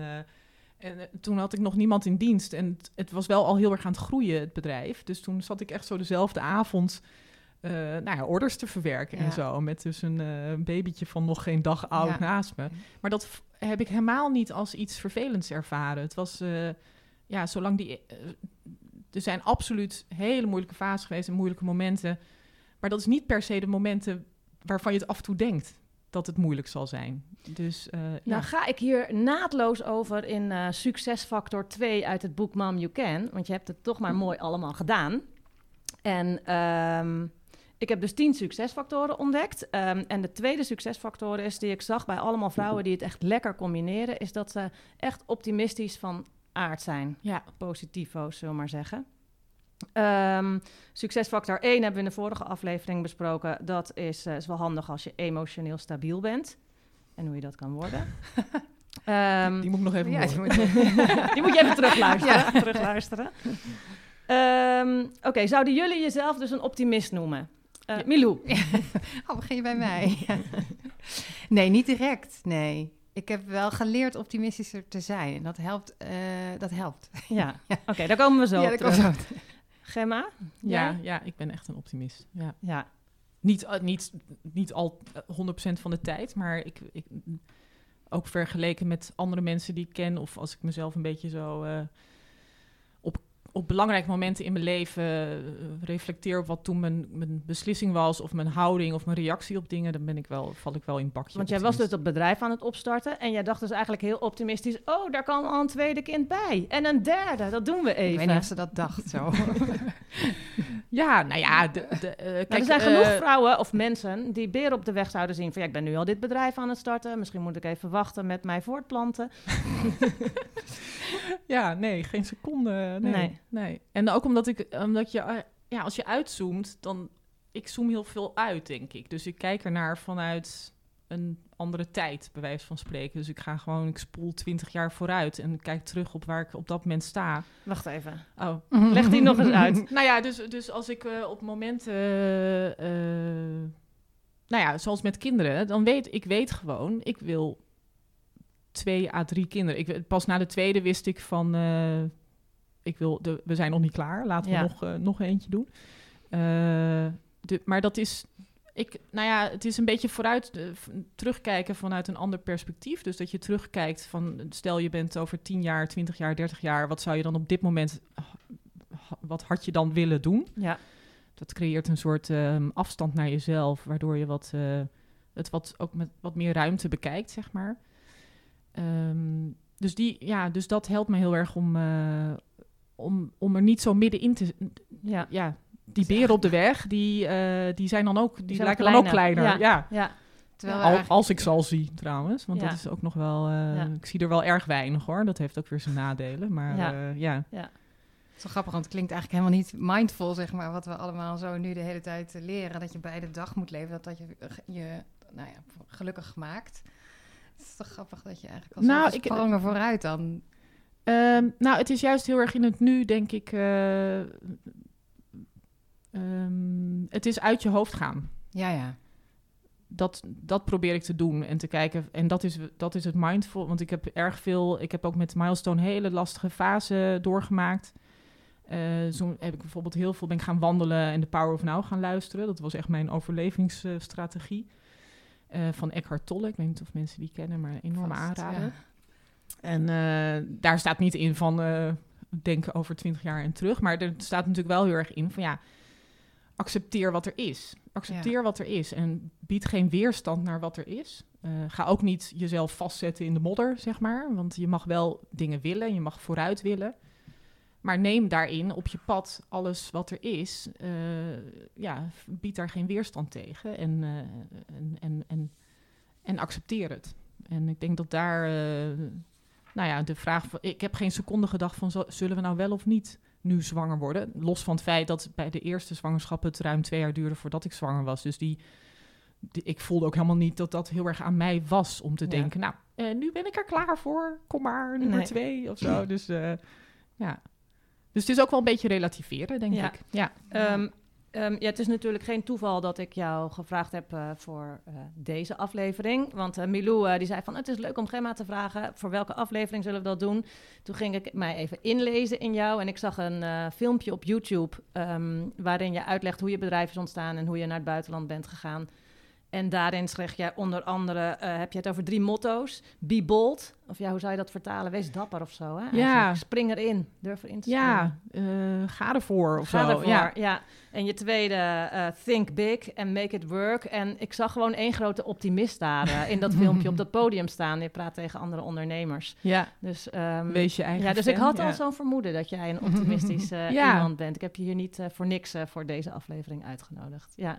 en 0.80 0.98
eh, 0.98 1.06
toen 1.20 1.38
had 1.38 1.52
ik 1.52 1.60
nog 1.60 1.76
niemand 1.76 2.06
in 2.06 2.16
dienst. 2.16 2.52
En 2.52 2.74
het, 2.78 2.90
het 2.94 3.10
was 3.10 3.26
wel 3.26 3.46
al 3.46 3.56
heel 3.56 3.72
erg 3.72 3.84
aan 3.86 3.92
het 3.92 4.00
groeien, 4.00 4.40
het 4.40 4.52
bedrijf. 4.52 5.02
Dus 5.02 5.20
toen 5.20 5.42
zat 5.42 5.60
ik 5.60 5.70
echt 5.70 5.86
zo 5.86 5.96
dezelfde 5.96 6.40
avond... 6.40 7.02
eh, 7.60 7.70
nou 7.72 8.16
ja, 8.16 8.24
orders 8.24 8.56
te 8.56 8.66
verwerken 8.66 9.18
en 9.18 9.32
zo. 9.32 9.60
Met 9.60 9.82
dus 9.82 10.02
een 10.02 10.20
eh, 10.20 10.54
babytje 10.58 11.06
van 11.06 11.24
nog 11.24 11.42
geen 11.42 11.62
dag 11.62 11.88
oud 11.88 12.08
Ja. 12.08 12.18
naast 12.18 12.56
me. 12.56 12.68
Maar 13.00 13.10
dat 13.10 13.42
heb 13.58 13.80
ik 13.80 13.88
helemaal 13.88 14.28
niet 14.28 14.52
als 14.52 14.74
iets 14.74 14.98
vervelends 14.98 15.50
ervaren. 15.50 16.02
Het 16.02 16.14
was, 16.14 16.42
ja, 17.26 17.46
zolang 17.46 17.76
die... 17.76 18.00
er 19.10 19.20
zijn 19.20 19.42
absoluut 19.42 20.06
hele 20.14 20.46
moeilijke 20.46 20.74
fases 20.74 21.06
geweest 21.06 21.28
en 21.28 21.34
moeilijke 21.34 21.64
momenten. 21.64 22.18
Maar 22.80 22.90
dat 22.90 22.98
is 22.98 23.06
niet 23.06 23.26
per 23.26 23.42
se 23.42 23.60
de 23.60 23.66
momenten 23.66 24.24
waarvan 24.64 24.92
je 24.92 24.98
het 24.98 25.08
af 25.08 25.16
en 25.16 25.22
toe 25.22 25.36
denkt 25.36 25.79
dat 26.10 26.26
het 26.26 26.36
moeilijk 26.36 26.66
zal 26.66 26.86
zijn. 26.86 27.24
Dus 27.48 27.88
ja. 27.90 28.18
Nou 28.24 28.42
ga 28.42 28.66
ik 28.66 28.78
hier 28.78 29.14
naadloos 29.14 29.82
over 29.82 30.24
in 30.24 30.52
eh, 30.52 30.66
succesfactor 30.70 31.68
2 31.68 32.06
uit 32.06 32.22
het 32.22 32.34
boek 32.34 32.54
Mom 32.54 32.78
You 32.78 32.92
Can. 32.92 33.28
Want 33.32 33.46
je 33.46 33.52
hebt 33.52 33.68
het 33.68 33.82
toch 33.82 33.98
maar 33.98 34.14
mooi 34.14 34.38
allemaal 34.38 34.72
gedaan. 34.72 35.20
En 36.02 36.44
ehm, 36.44 37.26
ik 37.78 37.88
heb 37.88 38.00
dus 38.00 38.14
tien 38.14 38.34
succesfactoren 38.34 39.18
ontdekt. 39.18 39.70
Ehm, 39.70 40.04
en 40.08 40.20
de 40.20 40.32
tweede 40.32 40.64
succesfactor 40.64 41.38
is 41.38 41.58
die 41.58 41.70
ik 41.70 41.82
zag 41.82 42.06
bij 42.06 42.18
allemaal 42.18 42.50
vrouwen 42.50 42.84
die 42.84 42.92
het 42.92 43.02
echt 43.02 43.22
lekker 43.22 43.54
combineren... 43.54 44.18
is 44.18 44.32
dat 44.32 44.50
ze 44.50 44.70
echt 44.96 45.22
optimistisch 45.26 45.98
van 45.98 46.26
aard 46.52 46.82
zijn. 46.82 47.16
ja, 47.20 47.44
Positivo's, 47.56 48.38
zullen 48.38 48.54
we 48.54 48.60
maar 48.60 48.68
zeggen. 48.68 49.06
Ehm, 49.92 50.58
succesfactor 50.92 51.58
1 51.64 51.72
hebben 51.72 51.92
we 51.92 51.98
in 51.98 52.04
de 52.04 52.10
vorige 52.10 52.44
aflevering 52.44 53.02
besproken. 53.02 53.58
Dat 53.60 53.90
is, 53.94 54.26
eh, 54.26 54.36
is 54.36 54.46
wel 54.46 54.56
handig 54.56 54.90
als 54.90 55.04
je 55.04 55.12
emotioneel 55.16 55.78
stabiel 55.78 56.20
bent. 56.20 56.56
En 57.14 57.26
hoe 57.26 57.34
je 57.34 57.40
dat 57.40 57.56
kan 57.56 57.72
worden. 57.72 58.06
Ehm, 59.04 59.60
die 59.60 59.70
moet 59.70 59.78
ik 59.78 59.84
nog 59.84 59.94
even 59.94 60.10
Ja, 60.10 60.26
horen. 60.26 60.34
je 60.34 60.38
moet- 60.40 61.32
die 61.34 61.42
moet 61.42 61.54
je 61.54 61.60
even 61.62 61.74
terugluisteren. 61.74 62.52
terugluisteren. 62.62 63.30
Ehm, 64.26 65.04
Oké, 65.22 65.46
zouden 65.46 65.74
jullie 65.74 66.00
jezelf 66.00 66.38
dus 66.38 66.50
een 66.50 66.60
optimist 66.60 67.12
noemen? 67.12 67.48
Eh, 67.86 67.96
Ja. 67.96 68.02
Milou. 68.06 68.40
Oh, 69.26 69.36
begin 69.36 69.56
je 69.56 69.62
bij 69.62 69.76
mij? 69.76 70.18
nee, 71.48 71.68
niet 71.68 71.86
direct. 71.86 72.40
Nee. 72.42 72.92
Ik 73.12 73.28
heb 73.28 73.48
wel 73.48 73.70
geleerd 73.70 74.14
optimistischer 74.16 74.88
te 74.88 75.00
zijn. 75.00 75.36
En 75.36 75.42
dat 75.42 75.56
helpt. 75.56 75.94
eh, 75.98 76.08
dat 76.58 76.70
helpt. 76.70 77.10
Ja, 77.28 77.54
oké, 77.86 78.06
daar 78.06 78.16
komen 78.16 78.40
we 78.40 78.46
zo 78.46 78.60
ja, 78.62 78.70
op 78.70 78.76
terug. 78.76 79.02
komt 79.02 79.16
zo. 79.16 79.34
Gemma? 79.90 80.28
Ja, 80.60 80.90
Jij? 80.90 80.98
ja, 81.02 81.22
ik 81.22 81.36
ben 81.36 81.50
echt 81.50 81.68
een 81.68 81.76
optimist. 81.76 82.26
Ja. 82.30 82.54
Ja. 82.58 82.86
Niet, 83.40 83.64
eh, 83.64 83.80
niet, 83.80 84.12
niet 84.42 84.72
al 84.72 84.98
eh, 85.12 85.22
100% 85.36 85.80
van 85.80 85.90
de 85.90 86.00
tijd, 86.00 86.34
maar 86.34 86.58
ik, 86.58 86.80
ik, 86.92 87.04
ook 88.08 88.26
vergeleken 88.26 88.86
met 88.86 89.12
andere 89.14 89.42
mensen 89.42 89.74
die 89.74 89.86
ik 89.86 89.92
ken, 89.92 90.18
of 90.18 90.38
als 90.38 90.54
ik 90.54 90.62
mezelf 90.62 90.94
een 90.94 91.02
beetje 91.02 91.28
zo 91.28 91.62
eh, 91.62 91.80
op, 93.52 93.68
belangrijke 93.68 94.08
momenten 94.08 94.44
in 94.44 94.52
mijn 94.52 94.64
leven 94.64 95.02
eh, 95.02 95.36
reflecteer 95.82 96.38
op 96.38 96.46
wat 96.46 96.64
toen 96.64 96.80
mijn, 96.80 97.06
mijn 97.10 97.42
beslissing 97.46 97.92
was, 97.92 98.20
of 98.20 98.32
mijn 98.32 98.46
houding 98.48 98.94
of 98.94 99.04
mijn 99.04 99.16
reactie 99.18 99.56
op 99.56 99.68
dingen, 99.68 99.92
dan 99.92 100.04
ben 100.04 100.16
ik 100.16 100.26
wel, 100.26 100.52
val 100.54 100.74
ik 100.74 100.84
wel 100.84 100.98
in 100.98 101.10
bakje. 101.12 101.36
Want 101.36 101.48
jij 101.48 101.60
was 101.60 101.76
dus 101.76 101.88
dat 101.88 102.02
bedrijf 102.02 102.42
aan 102.42 102.50
het 102.50 102.62
opstarten 102.62 103.20
en 103.20 103.30
jij 103.32 103.42
dacht 103.42 103.60
dus 103.60 103.70
eigenlijk 103.70 104.02
heel 104.02 104.16
optimistisch... 104.16 104.78
oh, 104.84 105.10
daar 105.12 105.22
kan 105.24 105.44
al 105.44 105.60
een 105.60 105.66
tweede 105.66 106.02
kind 106.02 106.28
bij. 106.28 106.64
En 106.68 106.86
een 106.86 107.02
derde, 107.02 107.50
dat 107.50 107.64
doen 107.64 107.82
we 107.82 107.90
Ik 107.90 107.96
even. 107.96 108.18
weet 108.18 108.26
niet 108.26 108.36
of 108.36 108.44
ze 108.44 108.54
dat 108.54 108.74
dacht 108.74 109.08
zo. 109.08 109.30
Ja, 110.90 111.22
nou 111.22 111.40
ja, 111.40 111.68
de, 111.68 111.86
de, 112.00 112.08
eh, 112.08 112.32
kijk, 112.32 112.52
er 112.52 112.64
zijn 112.64 112.80
eh, 112.80 112.86
genoeg 112.86 113.16
vrouwen 113.16 113.58
of 113.58 113.72
mensen 113.72 114.32
die 114.32 114.48
beren 114.48 114.72
op 114.72 114.84
de 114.84 114.92
weg 114.92 115.10
zouden 115.10 115.36
zien 115.36 115.52
van... 115.52 115.62
ja, 115.62 115.68
ik 115.68 115.74
ben 115.74 115.84
nu 115.84 115.96
al 115.96 116.04
dit 116.04 116.20
bedrijf 116.20 116.58
aan 116.58 116.68
het 116.68 116.78
starten. 116.78 117.18
Misschien 117.18 117.42
moet 117.42 117.56
ik 117.56 117.64
even 117.64 117.90
wachten 117.90 118.26
met 118.26 118.44
mij 118.44 118.62
voortplanten. 118.62 119.30
Ja, 121.46 121.74
nee, 121.74 122.04
geen 122.04 122.24
seconde. 122.24 122.98
Nee. 123.00 123.12
Nee. 123.12 123.40
nee. 123.48 123.80
En 123.92 124.10
ook 124.10 124.24
omdat 124.24 124.46
ik, 124.46 124.66
omdat 124.70 125.12
je, 125.12 125.20
eh, 125.20 125.36
ja, 125.68 125.82
als 125.82 125.96
je 125.96 126.04
uitzoomt, 126.04 126.76
dan, 126.80 127.08
ik 127.52 127.68
zoom 127.68 127.88
heel 127.88 128.04
veel 128.04 128.36
uit, 128.36 128.66
denk 128.66 128.92
ik. 128.92 129.10
Dus 129.10 129.26
ik 129.26 129.38
kijk 129.38 129.64
ernaar 129.64 129.98
vanuit 129.98 130.74
een 131.06 131.38
andere 131.60 131.90
tijd, 131.90 132.30
bij 132.32 132.42
wijze 132.42 132.66
van 132.66 132.78
spreken. 132.78 133.18
Dus 133.18 133.28
ik 133.28 133.40
ga 133.40 133.56
gewoon, 133.56 133.86
ik 133.88 133.98
spoel 133.98 134.32
twintig 134.32 134.68
jaar 134.72 134.92
vooruit 134.92 135.38
en 135.38 135.60
kijk 135.60 135.84
terug 135.84 136.14
op 136.14 136.24
waar 136.24 136.40
ik 136.40 136.54
op 136.54 136.68
dat 136.68 136.84
moment 136.84 137.02
sta. 137.02 137.42
Wacht 137.62 137.86
even. 137.86 138.24
Oh. 138.38 138.54
Leg 138.68 139.08
die 139.08 139.22
nog 139.22 139.38
eens 139.38 139.50
uit. 139.50 139.90
nou 139.90 140.06
ja, 140.06 140.20
dus, 140.20 140.36
dus 140.48 140.70
als 140.70 140.88
ik 140.88 141.04
eh, 141.04 141.30
op 141.30 141.40
momenten, 141.40 141.94
eh, 142.78 142.88
nou 144.46 144.62
ja, 144.62 144.78
zoals 144.78 145.02
met 145.02 145.16
kinderen, 145.18 145.66
dan 145.66 145.84
weet 145.84 146.14
ik 146.14 146.24
weet 146.24 146.50
gewoon, 146.50 147.00
ik 147.02 147.18
wil 147.18 147.58
twee 148.72 149.14
à 149.14 149.24
drie 149.24 149.46
kinderen. 149.46 149.80
Ik, 149.80 150.06
pas 150.06 150.26
na 150.26 150.38
de 150.38 150.46
tweede 150.46 150.82
wist 150.82 151.06
ik 151.06 151.20
van, 151.20 151.54
ik 152.82 152.98
wil, 152.98 153.18
de, 153.22 153.40
we 153.44 153.54
zijn 153.54 153.70
nog 153.70 153.80
niet 153.80 153.92
klaar, 153.92 154.26
laten 154.26 154.50
we 154.50 154.56
Ja. 154.56 154.62
nog, 154.62 154.98
nog 154.98 155.20
eentje 155.20 155.50
doen. 155.50 155.68
De, 157.40 157.60
maar 157.64 157.80
dat 157.80 157.96
is, 157.96 158.24
ik, 158.74 158.98
nou 159.10 159.26
ja, 159.26 159.50
het 159.50 159.64
is 159.64 159.76
een 159.76 159.84
beetje 159.84 160.08
vooruit 160.08 160.50
eh, 160.50 160.64
terugkijken 161.14 161.74
vanuit 161.74 162.08
een 162.08 162.16
ander 162.16 162.38
perspectief. 162.38 163.02
Dus 163.02 163.16
dat 163.16 163.30
je 163.30 163.38
terugkijkt 163.38 164.06
van, 164.06 164.40
stel 164.48 164.78
je 164.78 164.88
bent 164.90 165.18
over 165.18 165.42
10 165.42 165.62
jaar, 165.62 165.88
20 165.88 166.16
jaar, 166.18 166.36
30 166.36 166.60
jaar, 166.60 166.88
wat 166.88 167.00
zou 167.00 167.16
je 167.16 167.22
dan 167.22 167.34
op 167.34 167.48
dit 167.48 167.60
moment, 167.60 168.00
ha- 168.14 169.18
wat 169.20 169.42
had 169.42 169.64
je 169.64 169.72
dan 169.72 169.92
willen 169.92 170.22
doen? 170.22 170.46
Ja, 170.54 170.78
Dat 171.34 171.52
creëert 171.52 171.88
een 171.88 171.96
soort 171.96 172.30
ehm, 172.30 172.68
afstand 172.74 173.14
naar 173.14 173.28
jezelf, 173.28 173.84
waardoor 173.84 174.16
je 174.16 174.26
wat, 174.26 174.50
eh, 174.54 174.80
het 175.32 175.50
wat, 175.50 175.74
ook 175.76 175.94
met 175.94 176.08
wat 176.20 176.34
meer 176.34 176.52
ruimte 176.52 176.88
bekijkt, 176.88 177.30
zeg 177.30 177.52
maar. 177.52 177.78
Ehm, 178.72 179.48
dus, 179.76 179.94
die, 179.94 180.16
ja, 180.26 180.48
dus 180.50 180.66
dat 180.66 180.86
helpt 180.86 181.08
me 181.08 181.16
heel 181.16 181.36
erg 181.36 181.56
om, 181.56 181.76
eh, 181.76 182.32
om, 182.94 183.32
om 183.38 183.56
er 183.56 183.62
niet 183.62 183.80
zo 183.80 183.94
middenin 183.94 184.34
te... 184.34 184.54
ja, 185.02 185.26
Ja, 185.30 185.56
die 185.92 186.06
beren 186.06 186.34
op 186.34 186.42
de 186.42 186.48
weg, 186.48 186.86
die, 186.86 187.26
eh, 187.26 187.74
die 187.74 187.88
zijn 187.88 188.04
dan 188.04 188.18
ook, 188.18 188.46
die, 188.48 188.62
lijken 188.62 188.84
dan 188.84 188.94
ook 188.94 189.04
kleiner. 189.08 189.58
Ja. 189.58 189.86
ja. 189.90 190.10
Terwijl 190.56 190.78
we 190.80 190.84
Al- 190.86 190.90
eigenlijk- 190.90 191.08
als 191.20 191.30
ik 191.30 191.40
ze 191.40 191.50
al 191.50 191.62
zie, 191.62 191.90
trouwens. 191.94 192.46
Want 192.46 192.60
dat 192.60 192.72
is 192.72 192.88
ook 192.88 193.02
nog 193.02 193.14
wel... 193.14 193.48
eh. 193.48 193.84
Ik 193.94 194.06
zie 194.06 194.20
er 194.20 194.28
wel 194.28 194.44
erg 194.44 194.64
weinig, 194.64 195.04
hoor. 195.04 195.24
Dat 195.24 195.38
heeft 195.38 195.58
ook 195.58 195.68
weer 195.68 195.80
zijn 195.80 195.94
nadelen. 195.94 196.52
Maar 196.52 196.76
Ja. 196.76 196.90
ja, 197.14 197.44
ja. 197.50 197.60
Het 197.60 198.36
is 198.36 198.42
wel 198.42 198.52
grappig, 198.52 198.72
want 198.72 198.84
het 198.84 198.92
klinkt 198.94 199.10
eigenlijk 199.12 199.42
helemaal 199.42 199.62
niet 199.62 199.72
mindful, 199.96 200.34
zeg 200.34 200.52
maar, 200.52 200.72
wat 200.72 200.84
we 200.84 200.96
allemaal 200.96 201.36
zo 201.36 201.56
nu 201.56 201.72
de 201.72 201.80
hele 201.80 202.00
tijd 202.00 202.34
eh, 202.34 202.42
leren. 202.42 202.80
Dat 202.80 202.92
je 202.92 202.98
bij 202.98 203.20
de 203.20 203.30
dag 203.30 203.54
moet 203.54 203.70
leven, 203.70 203.90
dat 203.90 204.04
dat 204.04 204.18
je 204.18 204.24
je 204.66 205.02
nou 205.32 205.48
ja, 205.48 205.54
gelukkig 205.86 206.36
maakt. 206.36 206.82
Het 207.56 207.66
is 207.66 207.76
toch 207.76 207.86
grappig 207.86 208.22
dat 208.22 208.40
je 208.40 208.46
eigenlijk 208.48 208.76
al 208.80 208.82
Nou, 208.86 209.12
ik- 209.12 209.24
sprongen 209.24 209.60
vooruit 209.60 210.02
dan. 210.02 210.40
Ehm, 211.04 211.44
nou, 211.58 211.76
het 211.78 211.90
is 211.90 212.00
juist 212.00 212.26
heel 212.26 212.38
erg 212.38 212.54
in 212.54 212.62
het 212.62 212.80
nu, 212.80 213.04
denk 213.04 213.32
ik. 213.32 213.52
eh, 213.52 214.20
ehm, 216.10 217.04
het 217.08 217.26
is 217.26 217.40
uit 217.40 217.62
je 217.62 217.68
hoofd 217.68 217.94
gaan. 217.94 218.30
Ja, 218.50 218.70
ja. 218.70 218.96
Dat, 219.86 220.22
dat 220.26 220.64
probeer 220.64 220.94
ik 220.94 221.02
te 221.02 221.14
doen 221.14 221.44
en 221.44 221.58
te 221.58 221.66
kijken. 221.66 222.08
En 222.12 222.26
dat 222.26 222.44
is, 222.44 222.58
dat 222.76 222.94
is 222.94 223.04
het 223.04 223.14
mindful. 223.14 223.68
Want 223.68 223.80
ik 223.80 223.90
heb 223.90 224.06
erg 224.06 224.40
veel. 224.40 224.82
Ik 224.82 224.92
heb 224.92 225.04
ook 225.04 225.16
met 225.16 225.34
Milestone 225.34 225.80
hele 225.80 226.10
lastige 226.10 226.50
fase 226.50 227.18
doorgemaakt. 227.22 227.92
Eh 228.66 228.78
zo 229.10 229.36
heb 229.38 229.54
ik 229.54 229.60
bijvoorbeeld 229.60 229.94
heel 229.94 230.12
veel 230.12 230.28
ben 230.28 230.36
ik 230.36 230.42
gaan 230.42 230.58
wandelen 230.58 231.12
en 231.12 231.20
de 231.20 231.26
Power 231.26 231.52
of 231.52 231.62
Now 231.62 231.84
gaan 231.84 232.00
luisteren. 232.00 232.46
Dat 232.46 232.58
was 232.58 232.74
echt 232.74 232.88
mijn 232.88 233.10
overlevingsstrategie. 233.10 234.66
Eh, 235.46 235.60
van 235.72 235.90
Eckhart 235.90 236.26
Tolle. 236.26 236.48
Ik 236.48 236.56
weet 236.56 236.66
niet 236.66 236.80
of 236.80 236.92
mensen 236.92 237.20
die 237.20 237.30
kennen, 237.34 237.60
maar 237.60 237.80
aanrader. 237.82 238.60
ja. 238.60 238.72
En 239.60 239.88
eh, 239.88 240.46
daar 240.48 240.78
staat 240.78 240.98
niet 240.98 241.14
in 241.14 241.34
van 241.34 241.56
denken 242.42 242.74
over 242.74 242.96
twintig 242.96 243.22
jaar 243.22 243.42
en 243.42 243.52
terug. 243.52 243.80
Maar 243.80 243.96
er 243.96 244.14
staat 244.16 244.46
natuurlijk 244.46 244.74
wel 244.74 244.84
heel 244.84 244.94
erg 244.94 245.12
in 245.12 245.30
van 245.30 245.42
ja, 245.42 245.60
accepteer 246.60 247.12
wat 247.12 247.26
er 247.26 247.32
is. 247.36 247.74
Accepteer 247.92 248.42
wat 248.42 248.58
er 248.58 248.66
is 248.66 248.92
en 248.92 249.30
bied 249.38 249.64
geen 249.64 249.88
weerstand 249.88 250.42
naar 250.42 250.60
wat 250.60 250.76
er 250.76 250.86
is. 250.86 251.24
Eh, 251.40 251.50
ga 251.68 251.84
ook 251.84 252.02
niet 252.02 252.32
jezelf 252.36 252.76
vastzetten 252.76 253.24
in 253.24 253.34
de 253.34 253.40
modder, 253.40 253.78
zeg 253.78 254.00
maar. 254.00 254.34
Want 254.34 254.56
je 254.56 254.68
mag 254.68 254.84
wel 254.84 255.28
dingen 255.30 255.60
willen, 255.60 255.94
je 255.94 256.00
mag 256.00 256.20
vooruit 256.20 256.62
willen. 256.62 256.94
Maar 257.80 257.98
neem 257.98 258.28
daarin 258.28 258.72
op 258.72 258.86
je 258.86 258.98
pad 259.06 259.46
alles 259.48 259.90
wat 259.90 260.10
er 260.10 260.22
is. 260.22 260.68
eh, 260.76 260.88
ja, 261.74 262.08
bied 262.26 262.56
daar 262.56 262.68
geen 262.68 262.86
weerstand 262.86 263.30
tegen. 263.30 263.78
En, 263.78 264.02
eh, 264.02 264.18
en, 264.76 264.96
en, 265.00 265.24
en, 265.26 265.52
en 266.22 266.38
accepteer 266.38 266.90
het. 266.90 267.14
En 267.48 267.68
ik 267.68 267.80
denk 267.80 267.96
dat 267.96 268.10
daar, 268.10 268.48
nou 269.74 269.88
ja, 269.88 270.02
de 270.02 270.14
vraag 270.14 270.46
van, 270.46 270.58
ik 270.62 270.80
heb 270.80 270.94
geen 270.94 271.12
seconde 271.12 271.46
gedacht 271.46 271.76
van, 271.76 272.04
zullen 272.08 272.36
we 272.36 272.42
nou 272.42 272.56
wel 272.56 272.70
of 272.70 272.86
niet 272.86 273.18
nu 273.40 273.62
zwanger 273.62 273.98
worden? 273.98 274.32
Los 274.34 274.62
van 274.62 274.74
het 274.74 274.82
feit 274.82 275.06
dat 275.06 275.28
bij 275.34 275.50
de 275.50 275.58
eerste 275.60 275.94
zwangerschap 275.94 276.42
het 276.42 276.58
ruim 276.60 276.82
twee 276.82 277.00
jaar 277.00 277.12
duurde 277.12 277.34
voordat 277.34 277.64
ik 277.64 277.72
zwanger 277.72 278.04
was. 278.04 278.22
Dus 278.22 278.38
die, 278.38 278.58
die- 279.40 279.62
ik 279.62 279.80
voelde 279.80 280.06
ook 280.06 280.14
helemaal 280.14 280.36
niet 280.36 280.56
dat 280.56 280.70
dat 280.70 280.88
heel 280.88 281.06
erg 281.06 281.22
aan 281.22 281.36
mij 281.36 281.62
was 281.68 282.00
om 282.00 282.16
te 282.16 282.24
Ja. 282.24 282.30
denken, 282.30 282.60
nou, 282.60 282.74
eh, 282.94 283.14
nu 283.14 283.32
ben 283.32 283.46
ik 283.46 283.56
er 283.56 283.64
klaar 283.64 283.98
voor, 283.98 284.38
kom 284.46 284.62
maar, 284.62 284.98
nummer 284.98 285.16
Nee. 285.16 285.26
twee 285.26 285.70
of 285.70 285.78
zo. 285.78 286.06
Dus 286.06 286.28
eh, 286.28 286.52
ja. 287.16 287.42
Dus 288.12 288.26
het 288.26 288.36
is 288.36 288.40
ook 288.42 288.50
wel 288.50 288.58
een 288.58 288.64
beetje 288.64 288.88
relativeren, 288.88 289.58
denk 289.60 289.74
Ja. 289.74 289.92
ik. 289.92 290.00
Ja. 290.10 290.32
Ehm, 290.48 290.88
ehm, 291.30 291.56
ja, 291.58 291.66
het 291.66 291.78
is 291.78 291.86
natuurlijk 291.86 292.24
geen 292.24 292.42
toeval 292.42 292.80
dat 292.80 292.98
ik 292.98 293.12
jou 293.12 293.50
gevraagd 293.50 293.92
heb 293.92 294.12
eh, 294.12 294.30
voor 294.36 294.80
eh, 294.84 294.94
deze 295.14 295.56
aflevering. 295.56 296.32
Want 296.32 296.58
eh, 296.58 296.66
Milou 296.66 297.18
die 297.18 297.26
zei 297.26 297.40
van 297.44 297.56
het 297.56 297.68
is 297.68 297.76
leuk 297.76 297.98
om 297.98 298.06
Gemma 298.06 298.32
te 298.32 298.44
vragen 298.44 298.92
voor 298.94 299.10
welke 299.10 299.34
aflevering 299.34 299.84
zullen 299.84 300.02
we 300.02 300.08
dat 300.08 300.20
doen. 300.20 300.44
Toen 300.82 300.94
ging 300.94 301.14
ik 301.14 301.32
mij 301.32 301.56
even 301.56 301.78
inlezen 301.80 302.40
in 302.40 302.54
jou 302.54 302.80
en 302.80 302.88
ik 302.88 302.98
zag 302.98 303.18
een 303.18 303.72
filmpje 303.72 304.12
op 304.12 304.24
YouTube 304.24 304.76
ehm, 304.92 305.48
waarin 305.56 305.92
je 305.92 306.04
uitlegt 306.04 306.40
hoe 306.40 306.50
je 306.50 306.58
bedrijf 306.58 306.90
is 306.90 306.96
ontstaan 306.96 307.36
en 307.36 307.46
hoe 307.46 307.58
je 307.58 307.66
naar 307.66 307.76
het 307.76 307.84
buitenland 307.84 308.26
bent 308.26 308.46
gegaan. 308.46 308.88
En 309.50 309.68
daarin 309.68 310.08
schreef 310.08 310.34
jij 310.34 310.52
onder 310.54 310.82
andere, 310.82 311.36
heb 311.38 311.72
je 311.72 311.78
het 311.78 311.88
over 311.88 312.04
drie 312.04 312.20
motto's. 312.20 312.82
Be 312.98 313.22
bold, 313.22 313.74
of 313.90 313.98
ja, 313.98 314.10
hoe 314.10 314.18
zou 314.20 314.32
je 314.32 314.38
dat 314.38 314.50
vertalen? 314.50 314.90
Wees 314.92 315.12
dapper 315.12 315.40
of 315.40 315.50
zo, 315.52 315.78
hè? 315.78 315.96
Ja. 315.96 316.34
Spring 316.34 316.70
erin, 316.70 317.08
durf 317.20 317.42
erin 317.42 317.60
te 317.60 317.68
springen. 317.70 317.88
Ja, 317.88 318.16
eh, 318.30 318.42
ga 318.86 319.14
ervoor 319.14 319.58
of 319.58 319.68
Ga 319.68 319.84
zo. 319.84 319.90
ervoor, 319.90 320.06
Ja. 320.08 320.30
ja. 320.34 320.60
En 320.90 321.04
je 321.04 321.14
tweede, 321.14 321.54
eh, 321.54 322.06
think 322.24 322.54
big 322.54 322.94
and 322.94 323.12
make 323.12 323.36
it 323.36 323.46
work. 323.48 323.84
En 323.84 324.14
ik 324.20 324.32
zag 324.32 324.52
gewoon 324.52 324.74
één 324.74 324.92
grote 324.92 325.24
optimist 325.24 325.78
daar 325.78 326.08
eh, 326.08 326.30
in 326.30 326.40
dat 326.40 326.54
filmpje 326.60 326.88
op 326.88 326.96
dat 326.96 327.10
podium 327.10 327.48
staan. 327.48 327.80
Je 327.80 327.88
praat 327.88 328.14
tegen 328.14 328.40
andere 328.40 328.62
ondernemers. 328.62 329.36
ja, 329.40 329.68
Dus, 329.78 330.10
ehm, 330.10 330.46
wees 330.52 330.76
je 330.76 330.82
eigen 330.82 331.06
ja, 331.06 331.12
dus 331.12 331.26
ik 331.26 331.36
had 331.36 331.56
ja. 331.56 331.66
al 331.66 331.72
zo'n 331.72 331.92
vermoeden 331.92 332.32
dat 332.32 332.48
jij 332.48 332.70
een 332.70 332.80
optimistisch 332.88 333.48
Ja. 333.48 333.94
iemand 333.94 334.16
bent. 334.16 334.34
Ik 334.36 334.42
heb 334.42 334.56
je 334.56 334.62
hier 334.62 334.74
niet 334.74 334.98
voor 335.12 335.26
niks 335.26 335.54
voor 335.66 335.86
deze 335.86 336.10
aflevering 336.10 336.64
uitgenodigd. 336.64 337.32
Ja. 337.36 337.58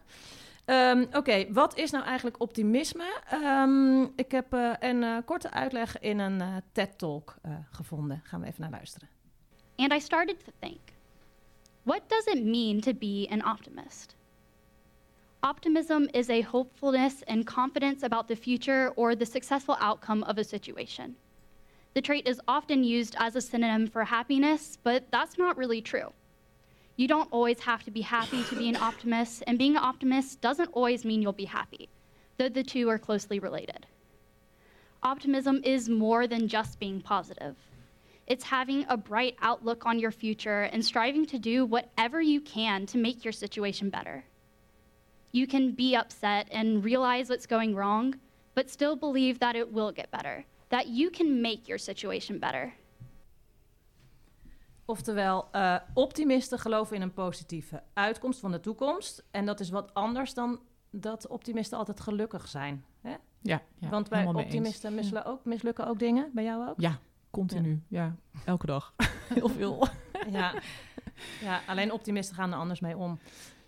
Ehm, 0.65 1.05
Oké, 1.13 1.53
wat 1.53 1.77
is 1.77 1.91
nou 1.91 2.03
eigenlijk 2.05 2.39
optimisme? 2.39 3.21
Ehm, 3.29 4.03
ik 4.03 4.31
heb 4.31 4.53
eh, 4.53 4.71
een 4.79 5.03
eh, 5.03 5.17
korte 5.25 5.51
uitleg 5.51 5.99
in 5.99 6.19
een 6.19 6.41
eh, 6.41 6.55
TED-talk 6.71 7.35
gevonden. 7.71 8.21
Gaan 8.23 8.41
we 8.41 8.47
even 8.47 8.61
naar 8.61 8.71
luisteren. 8.71 9.09
And 9.75 9.93
I 9.93 9.99
started 9.99 10.39
to 10.45 10.51
think 10.59 10.79
what 11.83 12.01
does 12.09 12.25
it 12.25 12.43
mean 12.43 12.79
to 12.79 12.93
be 12.93 13.27
an 13.31 13.43
optimist? 13.43 14.15
Optimism 15.39 16.05
is 16.13 16.29
a 16.29 16.41
hopefulness 16.41 17.25
and 17.25 17.45
confidence 17.45 18.05
about 18.05 18.27
the 18.27 18.35
future 18.35 18.91
or 18.95 19.15
the 19.15 19.25
successful 19.25 19.75
outcome 19.79 20.23
of 20.23 20.37
a 20.37 20.43
situation. 20.43 21.15
The 21.93 22.01
trait 22.01 22.27
is 22.27 22.39
often 22.47 22.83
used 22.83 23.15
as 23.17 23.35
a 23.35 23.41
synonym 23.41 23.87
for 23.87 24.03
happiness, 24.03 24.77
but 24.83 25.03
that's 25.09 25.37
not 25.37 25.57
really 25.57 25.81
true. 25.81 26.13
You 26.95 27.07
don't 27.07 27.31
always 27.31 27.59
have 27.61 27.83
to 27.83 27.91
be 27.91 28.01
happy 28.01 28.43
to 28.43 28.55
be 28.55 28.69
an 28.69 28.75
optimist, 28.75 29.43
and 29.47 29.57
being 29.57 29.75
an 29.75 29.83
optimist 29.83 30.41
doesn't 30.41 30.69
always 30.73 31.05
mean 31.05 31.21
you'll 31.21 31.33
be 31.33 31.45
happy, 31.45 31.89
though 32.37 32.49
the 32.49 32.63
two 32.63 32.89
are 32.89 32.99
closely 32.99 33.39
related. 33.39 33.85
Optimism 35.03 35.61
is 35.63 35.89
more 35.89 36.27
than 36.27 36.47
just 36.47 36.79
being 36.79 37.01
positive. 37.01 37.55
It's 38.27 38.43
having 38.43 38.85
a 38.87 38.95
bright 38.95 39.35
outlook 39.41 39.85
on 39.85 39.99
your 39.99 40.11
future 40.11 40.63
and 40.71 40.85
striving 40.85 41.25
to 41.27 41.39
do 41.39 41.65
whatever 41.65 42.21
you 42.21 42.39
can 42.39 42.85
to 42.87 42.97
make 42.97 43.25
your 43.25 43.31
situation 43.31 43.89
better. 43.89 44.23
You 45.31 45.47
can 45.47 45.71
be 45.71 45.95
upset 45.95 46.47
and 46.51 46.83
realize 46.83 47.29
what's 47.29 47.45
going 47.45 47.73
wrong, 47.73 48.15
but 48.53 48.69
still 48.69 48.95
believe 48.95 49.39
that 49.39 49.55
it 49.55 49.71
will 49.71 49.91
get 49.91 50.11
better, 50.11 50.45
that 50.69 50.87
you 50.87 51.09
can 51.09 51.41
make 51.41 51.67
your 51.67 51.77
situation 51.77 52.37
better. 52.37 52.73
Oftewel, 54.85 55.47
eh, 55.51 55.75
optimisten 55.93 56.59
geloven 56.59 56.95
in 56.95 57.01
een 57.01 57.13
positieve 57.13 57.83
uitkomst 57.93 58.39
van 58.39 58.51
de 58.51 58.59
toekomst. 58.59 59.23
En 59.31 59.45
dat 59.45 59.59
is 59.59 59.69
wat 59.69 59.93
anders 59.93 60.33
dan 60.33 60.59
dat 60.89 61.27
optimisten 61.27 61.77
altijd 61.77 61.99
gelukkig 61.99 62.47
zijn. 62.47 62.85
Hè? 63.01 63.15
Ja, 63.41 63.61
ja, 63.79 63.89
Want 63.89 64.09
bij 64.09 64.25
eens. 64.25 64.35
optimisten 64.35 64.95
mislukken 64.95 65.31
ook, 65.31 65.45
mislukken 65.45 65.87
ook 65.87 65.99
dingen. 65.99 66.29
Bij 66.33 66.43
jou 66.43 66.69
ook? 66.69 66.79
Ja, 66.79 66.99
continu. 67.29 67.81
Ja, 67.87 68.15
elke 68.45 68.65
dag. 68.65 68.93
Heel 69.33 69.49
veel. 69.49 69.87
Ja. 70.31 70.53
ja, 71.41 71.61
alleen 71.67 71.91
optimisten 71.91 72.35
gaan 72.35 72.51
er 72.51 72.57
anders 72.57 72.79
mee 72.79 72.97
om. 72.97 73.19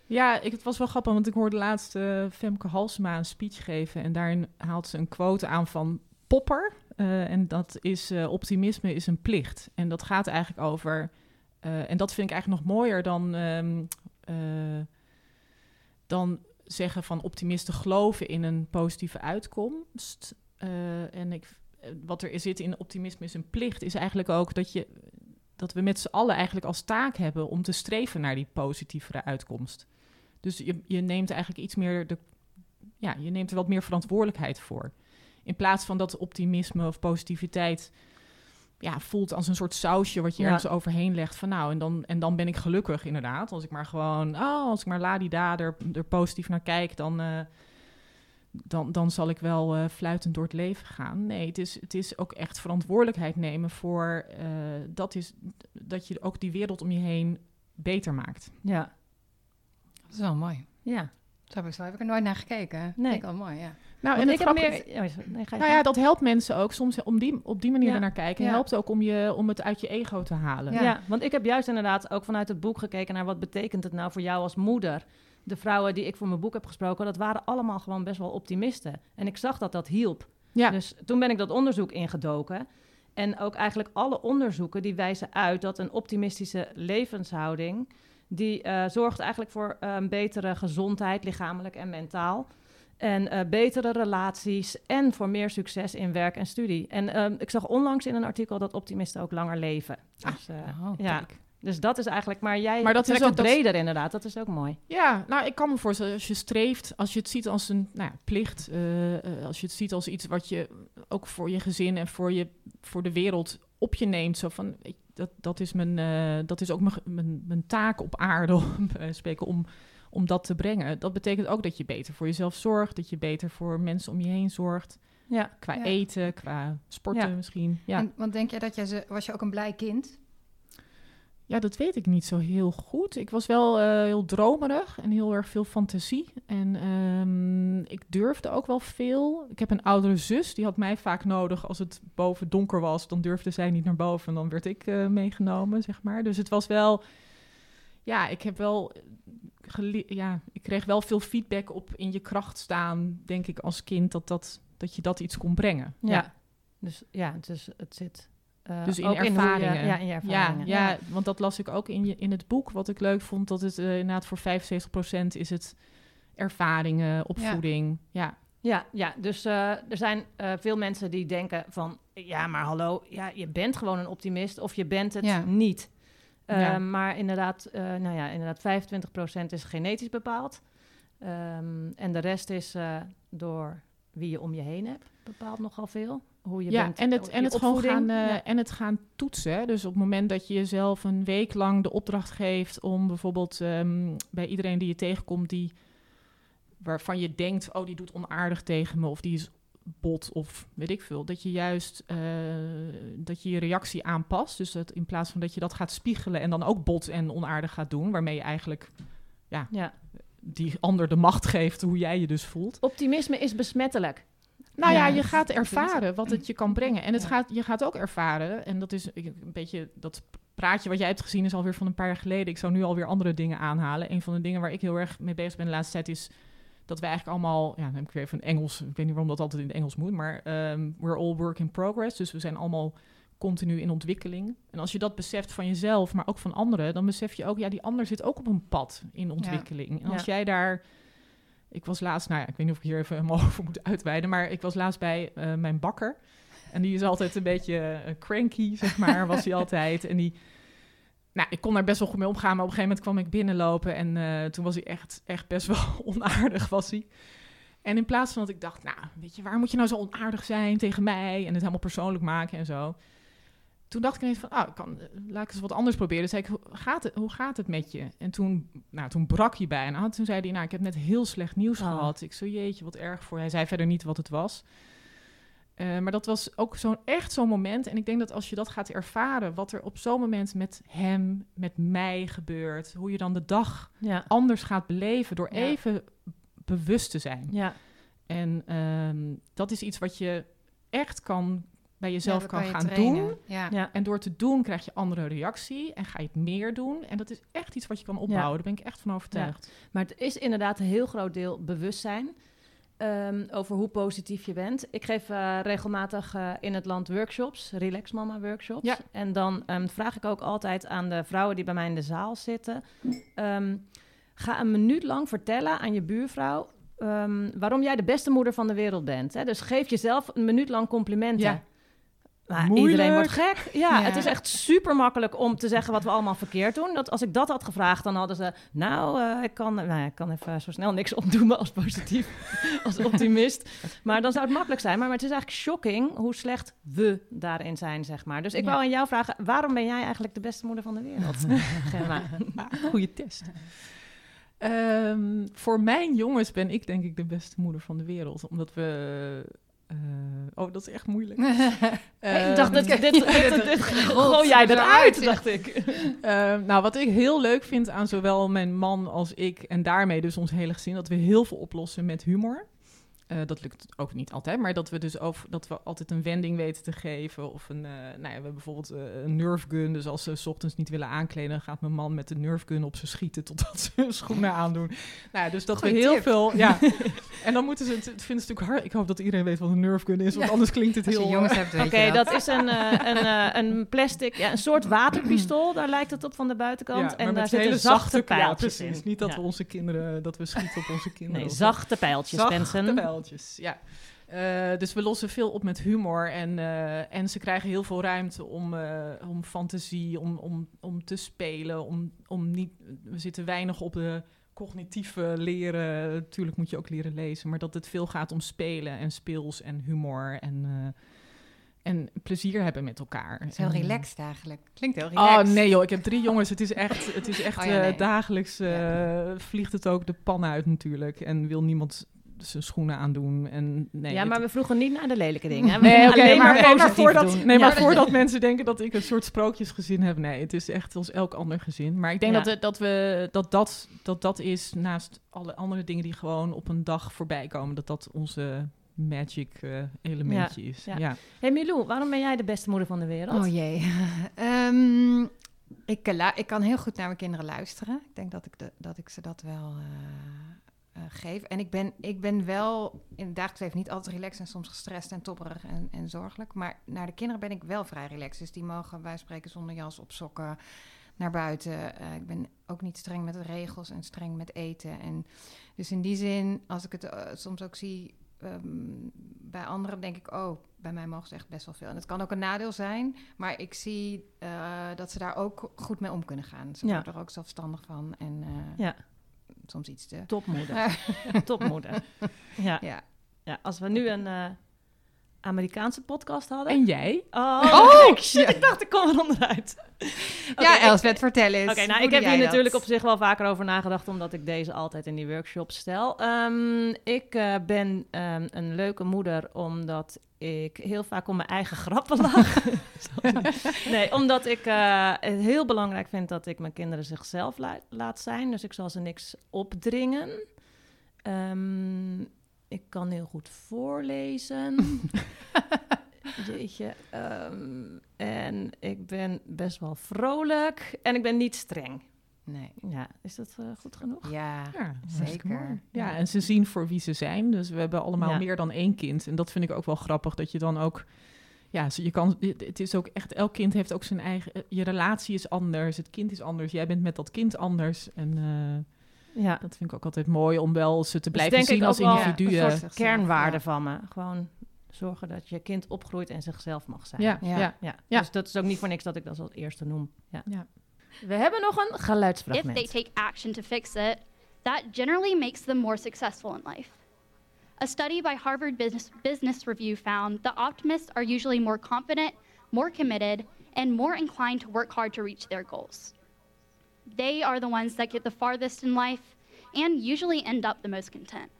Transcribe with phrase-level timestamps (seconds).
[0.06, 3.64] Ja, ik, het was wel grappig, want ik hoorde laatst eh, Femke Halsema een speech
[3.64, 4.02] geven.
[4.02, 6.72] En daarin haalt ze een quote aan van Popper.
[6.96, 9.70] eh, en dat is, eh, optimisme is een plicht.
[9.74, 11.10] En dat gaat eigenlijk over...
[11.60, 13.84] eh, en dat vind ik eigenlijk nog mooier dan, ehm,
[14.20, 14.84] eh,
[16.06, 20.34] dan zeggen van optimisten geloven in een positieve uitkomst.
[21.10, 21.58] En ik,
[22.04, 24.86] wat er zit in optimisme is een plicht, is eigenlijk ook dat, je,
[25.56, 29.24] dat we met z'n allen eigenlijk als taak hebben om te streven naar die positievere
[29.24, 29.86] uitkomst.
[30.40, 32.18] Dus je, je neemt eigenlijk iets meer de,
[32.96, 34.92] ja, je neemt er wat meer verantwoordelijkheid voor.
[35.44, 37.92] In plaats van dat optimisme of positiviteit
[38.78, 40.48] ja, voelt als een soort sausje wat je Ja.
[40.48, 41.36] ergens overheen legt.
[41.36, 43.52] Van nou, en dan, en dan ben ik gelukkig inderdaad.
[43.52, 47.20] Als ik maar gewoon, oh, als ik maar ladida er, er positief naar kijk, dan,
[47.20, 47.40] eh,
[48.50, 51.26] dan, dan zal ik wel eh, fluitend door het leven gaan.
[51.26, 54.46] Nee, het is, het is ook echt verantwoordelijkheid nemen voor eh,
[54.88, 55.32] dat, is,
[55.72, 57.38] dat je ook die wereld om je heen
[57.74, 58.50] beter maakt.
[58.60, 58.92] Ja.
[60.02, 60.66] Dat is wel mooi.
[60.82, 61.12] Ja.
[61.44, 62.80] Zo heb ik, zo heb ik er nooit naar gekeken.
[62.96, 63.10] Nee.
[63.10, 63.74] Vind ik wel mooi, ja.
[64.04, 65.02] Nou, Want en ik het heb meer...
[65.02, 67.70] Oh, nee, ga je Nou ja, dat helpt mensen ook soms om die, op die
[67.70, 67.94] manier Ja.
[67.94, 68.44] ernaar kijken.
[68.44, 68.50] Ja.
[68.50, 70.72] Helpt ook om, je, om het uit je ego te halen.
[70.72, 70.82] Ja.
[70.82, 71.00] Ja.
[71.08, 74.12] want ik heb juist inderdaad ook vanuit het boek gekeken naar wat betekent het nou
[74.12, 75.04] voor jou als moeder.
[75.42, 78.30] De vrouwen die ik voor mijn boek heb gesproken, dat waren allemaal gewoon best wel
[78.30, 79.00] optimisten.
[79.14, 80.28] En ik zag dat dat hielp.
[80.52, 80.70] Ja.
[80.70, 82.66] Dus toen ben ik dat onderzoek ingedoken.
[83.14, 87.88] En ook eigenlijk alle onderzoeken die wijzen uit dat een optimistische levenshouding...
[88.28, 92.46] die eh, zorgt eigenlijk voor eh, een betere gezondheid, lichamelijk en mentaal...
[93.04, 96.86] En eh, betere relaties en voor meer succes in werk en studie.
[96.88, 99.96] En ehm, ik zag onlangs in een artikel dat optimisten ook langer leven.
[100.16, 101.38] Dus, eh, Oh, ja, kijk.
[101.60, 102.40] dus dat is eigenlijk...
[102.40, 104.12] Maar jij Maar dat is ook- het dat- breder inderdaad.
[104.12, 104.76] Dat is ook mooi.
[104.86, 107.88] Ja, nou, ik kan me voorstellen, als je streeft, als je het ziet als een
[107.92, 110.68] nou, ja, plicht, eh, als je het ziet als iets wat je
[111.08, 112.46] ook voor je gezin en voor, je,
[112.80, 114.76] voor de wereld op je neemt, zo van,
[115.14, 119.46] dat, dat, is, mijn, dat is ook mijn, mijn, mijn taak op aarde, om, spreken,
[119.46, 119.66] om,
[120.14, 120.98] om dat te brengen.
[120.98, 124.20] Dat betekent ook dat je beter voor jezelf zorgt, dat je beter voor mensen om
[124.20, 124.98] je heen zorgt,
[125.28, 125.50] Ja.
[125.60, 125.84] qua Ja.
[125.84, 127.34] eten, qua sporten Ja.
[127.36, 127.80] misschien.
[127.86, 127.98] Ja.
[127.98, 130.18] En, want denk jij dat jij ze, was je ook een blij kind?
[131.46, 133.16] Ja, dat weet ik niet zo heel goed.
[133.16, 136.28] Ik was wel eh, heel dromerig en heel erg veel fantasie.
[136.46, 139.46] En ehm, ik durfde ook wel veel.
[139.50, 143.08] Ik heb een oudere zus, die had mij vaak nodig als het boven donker was.
[143.08, 146.22] Dan durfde zij niet naar boven en dan werd ik eh, meegenomen, zeg maar.
[146.22, 147.02] Dus het was wel...
[148.02, 148.92] Ja, ik heb wel...
[150.06, 154.12] Ja, ik kreeg wel veel feedback op in je kracht staan, denk ik, als kind.
[154.12, 155.94] Dat, dat, dat je dat iets kon brengen.
[156.00, 156.34] Ja.
[156.78, 158.28] Dus ja, dus het zit.
[158.62, 159.86] eh, Dus in je- ervaringen.
[159.86, 160.66] ja, in je Ja, ervaringen.
[160.66, 162.70] ja, want dat las ik ook in, je, in het boek.
[162.70, 165.74] Wat ik leuk vond, dat het eh, inderdaad voor 75% is het
[166.34, 167.98] ervaringen, opvoeding.
[168.10, 170.24] Ja, Ja, ja dus eh, er zijn
[170.60, 171.98] veel mensen die denken van...
[172.14, 175.44] ja, maar hallo, ja, je bent gewoon een optimist of je bent het Ja.
[175.44, 175.90] niet.
[176.46, 176.78] Eh, Ja.
[176.78, 180.60] Maar inderdaad, eh, nou ja, inderdaad 25% is genetisch bepaald.
[181.18, 183.80] Ehm, en de rest is eh, door
[184.10, 186.20] wie je om je heen hebt bepaalt nogal veel.
[186.42, 188.42] Hoe je ja bent, en het, je en, het gewoon gaan, eh, Ja.
[188.44, 189.66] en het gaan toetsen.
[189.66, 192.80] Dus op het moment dat je jezelf een week lang de opdracht geeft...
[192.80, 195.48] om bijvoorbeeld ehm, bij iedereen die je tegenkomt...
[195.48, 195.72] die
[196.78, 199.06] waarvan je denkt, oh, die doet onaardig tegen me...
[199.06, 199.50] of die is
[199.84, 201.24] bot of weet ik veel.
[201.24, 202.16] Dat je juist eh,
[203.16, 204.58] dat je je reactie aanpast.
[204.58, 206.40] Dus dat in plaats van dat je dat gaat spiegelen...
[206.40, 208.10] en dan ook bot en onaardig gaat doen...
[208.10, 208.90] waarmee je eigenlijk
[209.48, 209.92] ja.
[210.40, 211.82] die ander de macht geeft...
[211.82, 212.78] hoe jij je dus voelt.
[212.80, 214.24] Optimisme is besmettelijk.
[214.74, 217.02] Nou ja, Ja, je gaat ervaren wat het je kan brengen.
[217.02, 217.28] En het Ja.
[217.28, 220.22] gaat, je gaat ook ervaren, en dat is een beetje dat
[220.54, 222.46] praatje wat jij hebt gezien, is alweer van een paar jaar geleden.
[222.46, 224.12] Ik zou nu alweer andere dingen aanhalen.
[224.12, 226.30] Een van de dingen waar ik heel erg mee bezig ben de laatste tijd is
[226.84, 229.08] dat we eigenlijk allemaal, ja, dan heb ik weer even een Engels, ik weet niet
[229.08, 232.16] waarom dat altijd in het Engels moet, maar ehm, we're all work in progress.
[232.16, 232.92] Dus we zijn allemaal
[233.38, 234.54] continu in ontwikkeling.
[234.70, 237.58] En als je dat beseft van jezelf, maar ook van anderen, dan besef je ook,
[237.58, 240.02] ja, die ander zit ook op een pad in ontwikkeling.
[240.02, 240.34] En als Ja.
[240.34, 240.82] jij daar
[241.68, 243.84] ik was laatst, nou ja, ik weet niet of ik hier even helemaal over moet
[243.84, 246.16] uitweiden, maar ik was laatst bij eh, mijn bakker.
[246.72, 250.04] En die is altijd een beetje eh, cranky, zeg maar, was hij altijd.
[250.04, 250.32] En die,
[251.34, 253.18] nou, ik kon daar best wel goed mee omgaan, maar op een gegeven moment kwam
[253.18, 257.06] ik binnenlopen en eh, toen was hij echt, echt best wel onaardig, was hij.
[257.82, 259.96] En in plaats van dat ik dacht, nou, weet je, waar moet je nou zo
[259.96, 262.94] onaardig zijn tegen mij en het helemaal persoonlijk maken en zo.
[263.88, 266.28] Toen dacht ik ineens van, oh, ik kan, eh, laat ik eens wat anders proberen.
[266.28, 268.08] Toen zei ik, hoe gaat het, hoe gaat het met je?
[268.18, 270.08] En toen, nou, toen brak hij bijna.
[270.08, 271.86] Toen zei hij, nou, ik heb net heel slecht nieuws Oh.
[271.86, 272.20] gehad.
[272.20, 273.38] Ik zo, jeetje, wat erg voor.
[273.38, 274.64] Hij zei verder niet wat het was.
[275.74, 277.86] Eh, maar dat was ook zo'n echt zo'n moment.
[277.86, 280.80] En ik denk dat als je dat gaat ervaren, wat er op zo'n moment met
[280.88, 285.60] hem, met mij gebeurt, hoe je dan de dag Ja, anders gaat beleven door Ja.
[285.60, 286.02] even
[286.64, 287.48] bewust te zijn.
[287.50, 287.74] ja.
[288.26, 290.44] En ehm, dat is iets wat je
[290.90, 291.64] echt kan
[291.98, 293.14] bij jezelf Ja, kan, je gaan trainen.
[293.26, 293.36] doen.
[293.46, 293.68] Ja.
[293.70, 293.92] ja.
[293.92, 297.04] En door te doen krijg je andere reactie en ga je het meer doen.
[297.04, 298.54] En dat is echt iets wat je kan opbouwen.
[298.54, 299.70] Daar ben ik echt van overtuigd.
[299.90, 302.28] Maar het is inderdaad een heel groot deel bewustzijn
[302.96, 304.86] ehm, over hoe positief je bent.
[304.90, 308.86] Ik geef eh, regelmatig eh, in het land workshops, Relax Mama workshops.
[308.86, 308.96] Ja.
[309.10, 312.02] En dan ehm, vraag ik ook altijd aan de vrouwen die bij mij in de
[312.02, 312.84] zaal zitten...
[313.34, 313.76] ehm,
[314.34, 316.68] ga een minuut lang vertellen aan je buurvrouw...
[317.54, 319.34] waarom jij de beste moeder van de wereld bent.
[319.34, 319.44] Hè?
[319.44, 321.46] Dus geef jezelf een minuut lang complimenten.
[321.46, 321.62] Ja.
[322.46, 322.90] Maar Moeilijk.
[322.90, 323.68] iedereen wordt gek.
[323.72, 324.02] Ja, Ja.
[324.02, 326.94] het is echt super makkelijk om te zeggen wat we allemaal verkeerd doen.
[326.94, 328.52] Dat als ik dat had gevraagd, dan hadden ze...
[328.72, 332.28] Nou, eh, ik, kan, nou ik kan even zo snel niks opdoen als positief,
[332.84, 333.68] als optimist.
[334.02, 334.98] Maar dan zou het makkelijk zijn.
[334.98, 338.42] Maar, maar het is eigenlijk shocking hoe slecht we daarin zijn, zeg maar.
[338.42, 338.70] Dus ik Ja.
[338.70, 341.36] wou aan jou vragen, waarom ben jij eigenlijk de beste moeder van de wereld?
[341.90, 342.22] Gemma?
[342.90, 343.42] Goede test.
[344.58, 348.48] Ehm, voor mijn jongens ben ik denk ik de beste moeder van de wereld.
[348.48, 349.44] Omdat we...
[349.94, 351.38] eh, oh, dat is echt moeilijk.
[352.50, 355.66] ik dacht, dit, dit, dit, dit, dit gooi jij eruit, dacht ik.
[356.20, 360.20] Ehm, nou, wat ik heel leuk vind aan zowel mijn man als ik en daarmee
[360.20, 362.66] dus ons hele gezin, dat we heel veel oplossen met humor.
[363.26, 366.22] Eh, dat lukt ook niet altijd, maar dat we dus over, dat we altijd een
[366.22, 367.52] wending weten te geven.
[367.52, 369.92] Of een, eh, nou ja, we hebben bijvoorbeeld eh, een nerf gun.
[369.92, 372.62] Dus als ze 's ochtends niet willen aankleden, dan gaat mijn man met de nerf
[372.66, 374.86] gun op ze schieten totdat ze hun schoenen aandoen.
[375.32, 376.22] Nou ja, dus dat Goeie we heel tip.
[376.22, 376.56] veel.
[376.56, 376.78] Ja.
[377.44, 378.84] en dan moeten ze het, het vinden ze natuurlijk hard.
[378.84, 380.52] Ik hoop dat iedereen weet wat een nerf gun is, want Ja.
[380.52, 381.28] anders klinkt het Als heel.
[381.28, 385.72] jongens hebt, Oké, dat is een, eh, een, eh, een plastic, ja, een soort waterpistool.
[385.72, 387.10] Daar lijkt het op van de buitenkant.
[387.10, 388.96] Ja, en daar zitten hele zachte pijltjes precies.
[388.96, 389.02] in.
[389.08, 389.34] Niet dat Ja.
[389.36, 391.40] we onze kinderen, dat we schieten op onze kinderen.
[391.46, 392.94] Nee, zachte pijltjes, Zachte mensen.
[392.94, 393.12] pijltjes,
[393.56, 393.80] ja.
[394.26, 398.02] Eh, dus we lossen veel op met humor en, eh, en ze krijgen heel veel
[398.02, 402.70] ruimte om, eh, om fantasie, om, om, om te spelen, om, om niet,
[403.02, 404.22] we zitten weinig op de
[404.52, 406.12] cognitieve leren.
[406.12, 409.62] Natuurlijk moet je ook leren lezen, maar dat het veel gaat om spelen en speels
[409.62, 410.94] en humor en,
[411.82, 413.38] en plezier hebben met elkaar.
[413.38, 414.60] Het is heel En, relaxed eigenlijk.
[414.74, 415.54] Klinkt heel Oh relaxed.
[415.54, 416.48] nee joh, ik heb drie jongens.
[416.48, 417.96] Het is echt, het is echt Oh ja, nee.
[417.96, 418.60] dagelijks
[419.36, 421.20] vliegt het ook de pan uit natuurlijk.
[421.20, 422.06] En wil niemand
[422.46, 423.46] zijn schoenen aandoen.
[423.48, 425.80] En, nee, ja, het- maar we vroegen niet naar de lelijke dingen.
[425.80, 427.46] We Nee, maar, voordat, doen.
[427.46, 427.80] nee, maar Ja.
[427.82, 431.34] voordat mensen denken dat ik een soort sprookjesgezin heb, nee, het is echt als elk
[431.34, 432.00] ander gezin.
[432.00, 432.38] Maar ik denk Ja.
[432.38, 436.52] dat, het- dat, we, dat, dat, dat dat is, naast alle andere dingen die gewoon
[436.52, 439.70] op een dag voorbij komen, dat dat onze magic eh,
[440.02, 440.84] elementje is.
[440.84, 440.96] ja.
[440.98, 441.16] Ja.
[441.40, 443.44] Hey Milou, waarom ben jij de beste moeder van de wereld?
[443.46, 443.92] Oh jee.
[444.34, 445.22] Ehm,
[445.84, 448.00] ik, eh, ik kan heel goed naar mijn kinderen luisteren.
[448.08, 449.84] Ik denk dat ik, de, dat, ik ze dat wel eh,
[450.94, 451.42] eh, geef.
[451.42, 454.68] En ik ben, ik ben wel in het dagelijks leven niet altijd relaxed en soms
[454.68, 456.54] gestrest en topperig en, en zorgelijk.
[456.54, 458.38] Maar naar de kinderen ben ik wel vrij relaxed.
[458.38, 460.58] Dus die mogen wij spreken zonder jas op sokken
[461.16, 461.96] naar buiten.
[461.98, 465.00] Eh, ik ben ook niet streng met de regels en streng met eten.
[465.00, 465.26] En
[465.74, 468.60] dus in die zin, als ik het eh, soms ook zie ehm,
[469.40, 471.88] bij anderen, denk ik, oh, bij mij mogen ze echt best wel veel.
[471.88, 474.32] En het kan ook een nadeel zijn, maar ik zie
[474.94, 476.74] dat ze daar ook goed mee om kunnen gaan.
[476.74, 476.94] Ze Ja.
[476.94, 478.44] worden er ook zelfstandig van en
[478.76, 478.94] Ja.
[479.66, 480.26] Soms iets te...
[480.26, 480.98] Topmoeder.
[481.44, 482.02] Topmoeder.
[482.56, 482.78] Ja.
[482.80, 483.02] Ja.
[483.44, 484.46] ja, als we nu een eh,
[485.44, 486.72] Amerikaanse podcast hadden.
[486.72, 487.24] En jij?
[487.30, 489.76] Oh, Oh, ik, shit, ik dacht ik kom er onderuit.
[490.56, 491.70] Ja, Elsbeth, vertel eens.
[491.70, 492.44] Oké, nou, ik heb hier dat?
[492.46, 496.18] natuurlijk op zich wel vaker over nagedacht, omdat ik deze altijd in die workshops stel.
[496.18, 501.76] Ehm, ik eh, ben ehm, een leuke moeder, omdat ik heel vaak om mijn eigen
[501.76, 502.54] grappen lach.
[503.90, 508.20] nee, omdat ik eh, het heel belangrijk vind dat ik mijn kinderen zichzelf la- laat
[508.20, 508.50] zijn.
[508.50, 510.28] Dus ik zal ze niks opdringen.
[511.22, 512.20] Ehm,
[512.74, 514.76] ik kan heel goed voorlezen.
[516.46, 516.94] Jeetje.
[517.10, 517.82] ehm,
[518.16, 520.98] en ik ben best wel vrolijk.
[521.02, 522.02] En ik ben niet streng.
[522.44, 522.72] Nee.
[522.88, 524.30] Ja, is dat eh, goed genoeg?
[524.30, 525.50] Ja, Ja, Zeker.
[525.92, 526.16] Ja, Ja.
[526.16, 527.50] en ze zien voor wie ze zijn.
[527.50, 528.38] Dus we hebben allemaal Ja.
[528.38, 529.26] meer dan één kind.
[529.26, 531.04] En dat vind ik ook wel grappig, dat je dan ook...
[531.70, 534.52] Ja, je kan, het het is ook echt, elk kind heeft ook zijn eigen...
[534.52, 536.72] eh, Je relatie is anders, het kind is anders.
[536.72, 538.12] Jij bent met dat kind anders.
[538.14, 538.94] En eh,
[539.34, 539.58] Ja.
[539.60, 541.98] dat vind ik ook altijd mooi om wel ze te Dus blijven zien ook als
[541.98, 542.64] wel individuen.
[542.64, 543.62] Een soort kernwaarde Ja.
[543.62, 543.98] van me.
[544.10, 544.48] Gewoon
[544.90, 547.22] zorgen dat je kind opgroeit en zichzelf mag zijn.
[547.22, 547.58] Ja, ja.
[547.58, 547.74] Ja.
[547.80, 548.18] Ja, Ja.
[548.18, 550.10] Dus dat is ook niet voor niks dat ik dat als eerste noem.
[550.28, 550.42] Ja.
[550.44, 550.66] Ja.
[551.26, 552.76] We hebben nog een If geluidsfragment.
[552.76, 554.16] they take action to fix it,
[554.62, 556.90] that generally makes them more successful in life.
[557.82, 562.32] A study by Harvard Business, Business Review found that optimists are usually more confident,
[562.70, 566.12] more committed, and more inclined to work hard to reach their goals.
[567.16, 569.22] They are the ones that get the farthest in life
[569.72, 571.50] and usually end up the most content.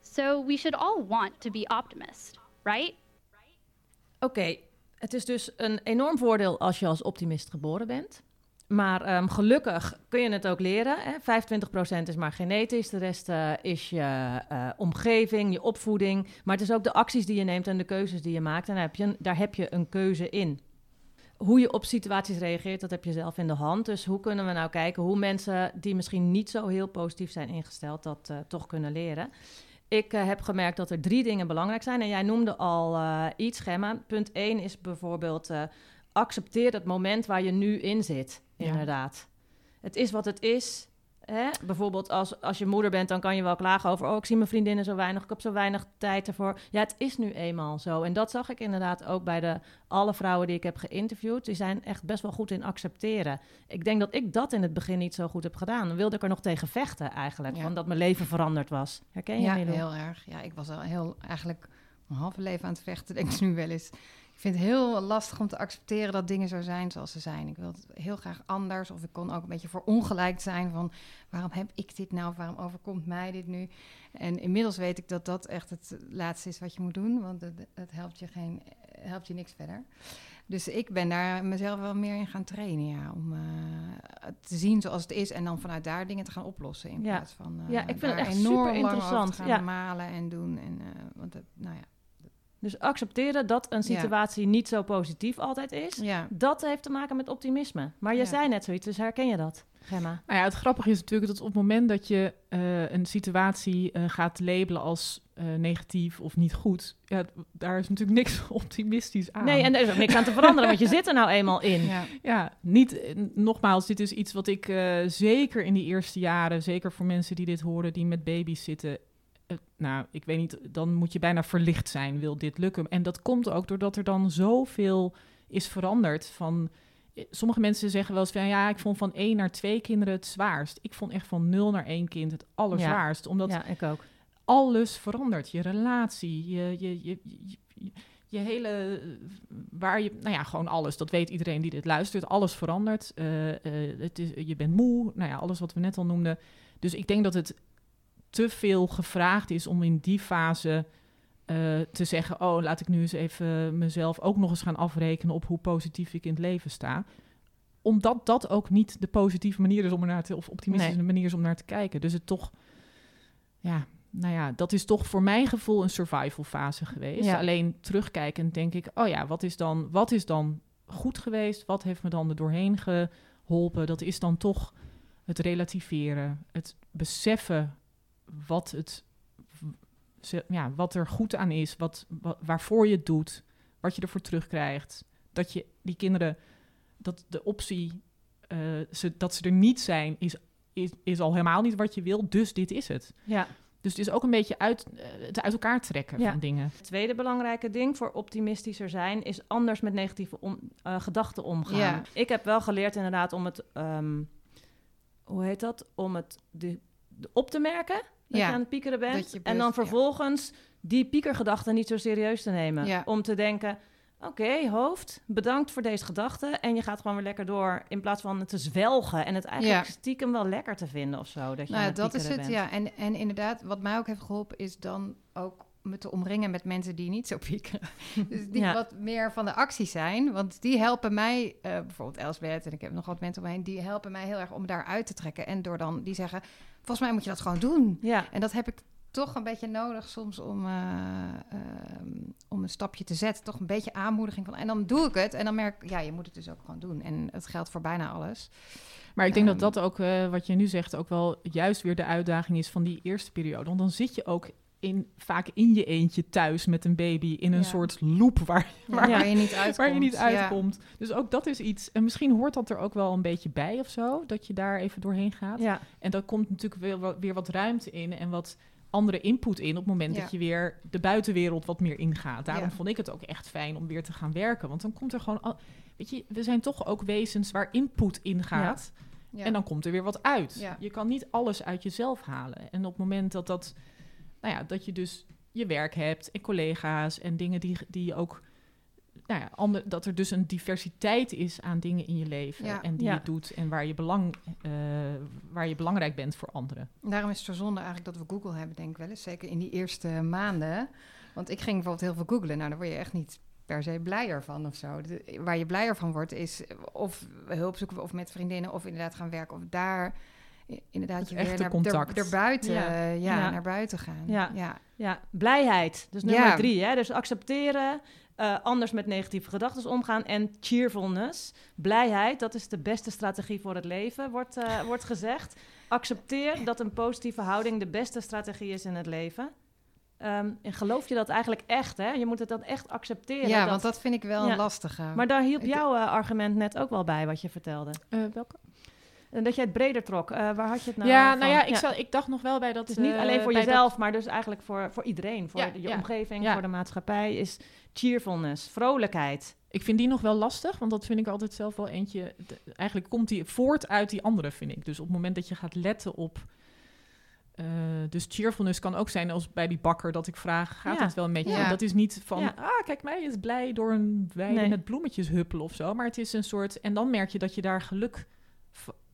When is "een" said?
5.56-5.80, 19.74-19.88, 69.42-69.48, 93.72-93.82, 102.90-103.06, 165.82-165.90, 194.22-194.30, 239.34-239.42, 242.62-242.68, 243.60-243.66, 256.84-256.94, 257.52-257.58, 263.12-263.22, 290.30-290.46, 326.80-326.92, 334.50-334.56, 363.92-364.30, 366.32-366.44